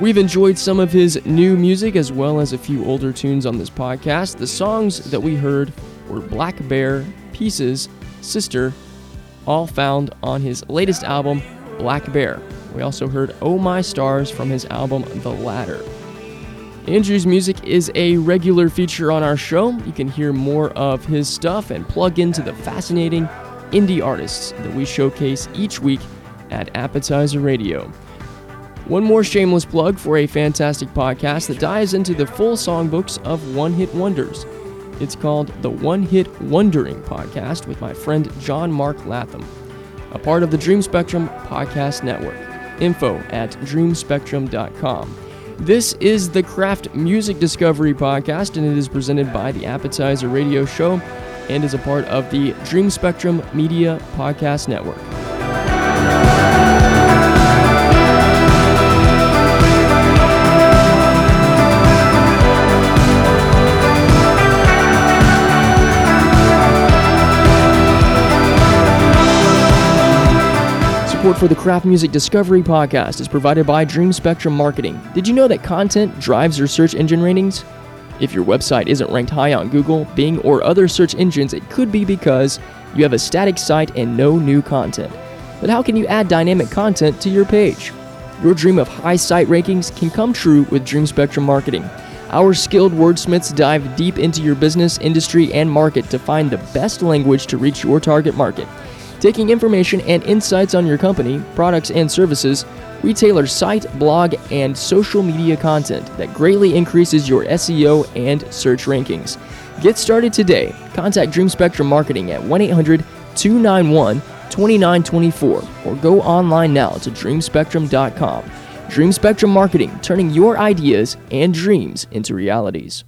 We've 0.00 0.18
enjoyed 0.18 0.58
some 0.58 0.80
of 0.80 0.90
his 0.90 1.24
new 1.26 1.56
music 1.56 1.96
as 1.96 2.10
well 2.12 2.40
as 2.40 2.52
a 2.52 2.58
few 2.58 2.84
older 2.84 3.12
tunes 3.12 3.46
on 3.46 3.58
this 3.58 3.70
podcast. 3.70 4.38
The 4.38 4.46
songs 4.46 5.10
that 5.10 5.20
we 5.20 5.36
heard 5.36 5.72
were 6.08 6.20
Black 6.20 6.56
Bear, 6.68 7.04
Pieces, 7.32 7.88
Sister, 8.20 8.72
all 9.46 9.66
found 9.66 10.14
on 10.22 10.40
his 10.40 10.68
latest 10.68 11.04
album, 11.04 11.42
Black 11.78 12.12
Bear. 12.12 12.40
We 12.74 12.82
also 12.82 13.08
heard 13.08 13.34
Oh 13.40 13.58
My 13.58 13.80
Stars 13.80 14.30
from 14.30 14.50
his 14.50 14.64
album 14.66 15.04
The 15.22 15.30
Ladder. 15.30 15.82
Andrew's 16.86 17.26
music 17.26 17.62
is 17.64 17.92
a 17.94 18.16
regular 18.16 18.68
feature 18.68 19.12
on 19.12 19.22
our 19.22 19.36
show. 19.36 19.70
You 19.70 19.92
can 19.92 20.08
hear 20.08 20.32
more 20.32 20.70
of 20.70 21.04
his 21.04 21.28
stuff 21.28 21.70
and 21.70 21.88
plug 21.88 22.18
into 22.18 22.42
the 22.42 22.54
fascinating 22.54 23.26
indie 23.70 24.04
artists 24.04 24.52
that 24.52 24.74
we 24.74 24.84
showcase 24.84 25.48
each 25.54 25.80
week 25.80 26.00
at 26.50 26.76
Appetizer 26.76 27.40
Radio. 27.40 27.86
One 28.86 29.04
more 29.04 29.22
shameless 29.22 29.64
plug 29.64 29.96
for 29.96 30.18
a 30.18 30.26
fantastic 30.26 30.88
podcast 30.88 31.46
that 31.48 31.60
dives 31.60 31.94
into 31.94 32.14
the 32.14 32.26
full 32.26 32.56
songbooks 32.56 33.22
of 33.24 33.54
one 33.54 33.72
hit 33.72 33.94
wonders. 33.94 34.44
It's 35.02 35.16
called 35.16 35.48
the 35.62 35.70
One 35.70 36.04
Hit 36.04 36.40
Wondering 36.40 37.02
Podcast 37.02 37.66
with 37.66 37.80
my 37.80 37.92
friend 37.92 38.30
John 38.40 38.70
Mark 38.70 39.04
Latham, 39.04 39.44
a 40.12 40.18
part 40.18 40.44
of 40.44 40.52
the 40.52 40.56
Dream 40.56 40.80
Spectrum 40.80 41.28
Podcast 41.28 42.04
Network. 42.04 42.36
Info 42.80 43.16
at 43.30 43.50
dreamspectrum.com. 43.62 45.16
This 45.58 45.94
is 45.94 46.30
the 46.30 46.44
Craft 46.44 46.94
Music 46.94 47.40
Discovery 47.40 47.94
Podcast, 47.94 48.56
and 48.56 48.64
it 48.64 48.78
is 48.78 48.88
presented 48.88 49.32
by 49.32 49.50
the 49.50 49.66
Appetizer 49.66 50.28
Radio 50.28 50.64
Show 50.64 51.00
and 51.48 51.64
is 51.64 51.74
a 51.74 51.78
part 51.78 52.04
of 52.04 52.30
the 52.30 52.52
Dream 52.64 52.88
Spectrum 52.88 53.42
Media 53.52 54.00
Podcast 54.14 54.68
Network. 54.68 55.21
Support 71.32 71.48
for 71.48 71.54
the 71.54 71.62
Craft 71.62 71.86
Music 71.86 72.12
Discovery 72.12 72.60
podcast 72.60 73.18
is 73.18 73.26
provided 73.26 73.66
by 73.66 73.86
Dream 73.86 74.12
Spectrum 74.12 74.54
Marketing. 74.54 75.00
Did 75.14 75.26
you 75.26 75.32
know 75.32 75.48
that 75.48 75.62
content 75.62 76.20
drives 76.20 76.58
your 76.58 76.68
search 76.68 76.94
engine 76.94 77.22
ratings? 77.22 77.64
If 78.20 78.34
your 78.34 78.44
website 78.44 78.86
isn't 78.86 79.10
ranked 79.10 79.30
high 79.30 79.54
on 79.54 79.70
Google, 79.70 80.04
Bing, 80.14 80.40
or 80.40 80.62
other 80.62 80.88
search 80.88 81.14
engines, 81.14 81.54
it 81.54 81.66
could 81.70 81.90
be 81.90 82.04
because 82.04 82.60
you 82.94 83.02
have 83.02 83.14
a 83.14 83.18
static 83.18 83.56
site 83.56 83.96
and 83.96 84.14
no 84.14 84.38
new 84.38 84.60
content. 84.60 85.10
But 85.58 85.70
how 85.70 85.82
can 85.82 85.96
you 85.96 86.06
add 86.06 86.28
dynamic 86.28 86.70
content 86.70 87.18
to 87.22 87.30
your 87.30 87.46
page? 87.46 87.94
Your 88.42 88.52
dream 88.52 88.78
of 88.78 88.88
high 88.88 89.16
site 89.16 89.48
rankings 89.48 89.96
can 89.96 90.10
come 90.10 90.34
true 90.34 90.64
with 90.64 90.84
Dream 90.84 91.06
Spectrum 91.06 91.46
Marketing. 91.46 91.88
Our 92.28 92.52
skilled 92.52 92.92
wordsmiths 92.92 93.56
dive 93.56 93.96
deep 93.96 94.18
into 94.18 94.42
your 94.42 94.54
business, 94.54 94.98
industry, 94.98 95.50
and 95.54 95.70
market 95.70 96.10
to 96.10 96.18
find 96.18 96.50
the 96.50 96.58
best 96.74 97.00
language 97.00 97.46
to 97.46 97.56
reach 97.56 97.84
your 97.84 98.00
target 98.00 98.34
market. 98.36 98.68
Taking 99.22 99.50
information 99.50 100.00
and 100.00 100.20
insights 100.24 100.74
on 100.74 100.84
your 100.84 100.98
company, 100.98 101.40
products, 101.54 101.92
and 101.92 102.10
services, 102.10 102.66
we 103.04 103.14
tailor 103.14 103.46
site, 103.46 103.86
blog, 103.96 104.34
and 104.50 104.76
social 104.76 105.22
media 105.22 105.56
content 105.56 106.04
that 106.16 106.34
greatly 106.34 106.76
increases 106.76 107.28
your 107.28 107.44
SEO 107.44 108.04
and 108.16 108.42
search 108.52 108.86
rankings. 108.86 109.38
Get 109.80 109.96
started 109.96 110.32
today. 110.32 110.74
Contact 110.94 111.30
Dream 111.30 111.48
Spectrum 111.48 111.86
Marketing 111.86 112.32
at 112.32 112.42
1 112.42 112.62
800 112.62 113.04
291 113.36 114.16
2924 114.50 115.62
or 115.84 115.94
go 116.02 116.20
online 116.22 116.74
now 116.74 116.90
to 116.90 117.08
dreamspectrum.com. 117.08 118.50
Dream 118.90 119.12
Spectrum 119.12 119.52
Marketing, 119.52 119.96
turning 120.02 120.30
your 120.30 120.58
ideas 120.58 121.16
and 121.30 121.54
dreams 121.54 122.08
into 122.10 122.34
realities. 122.34 123.04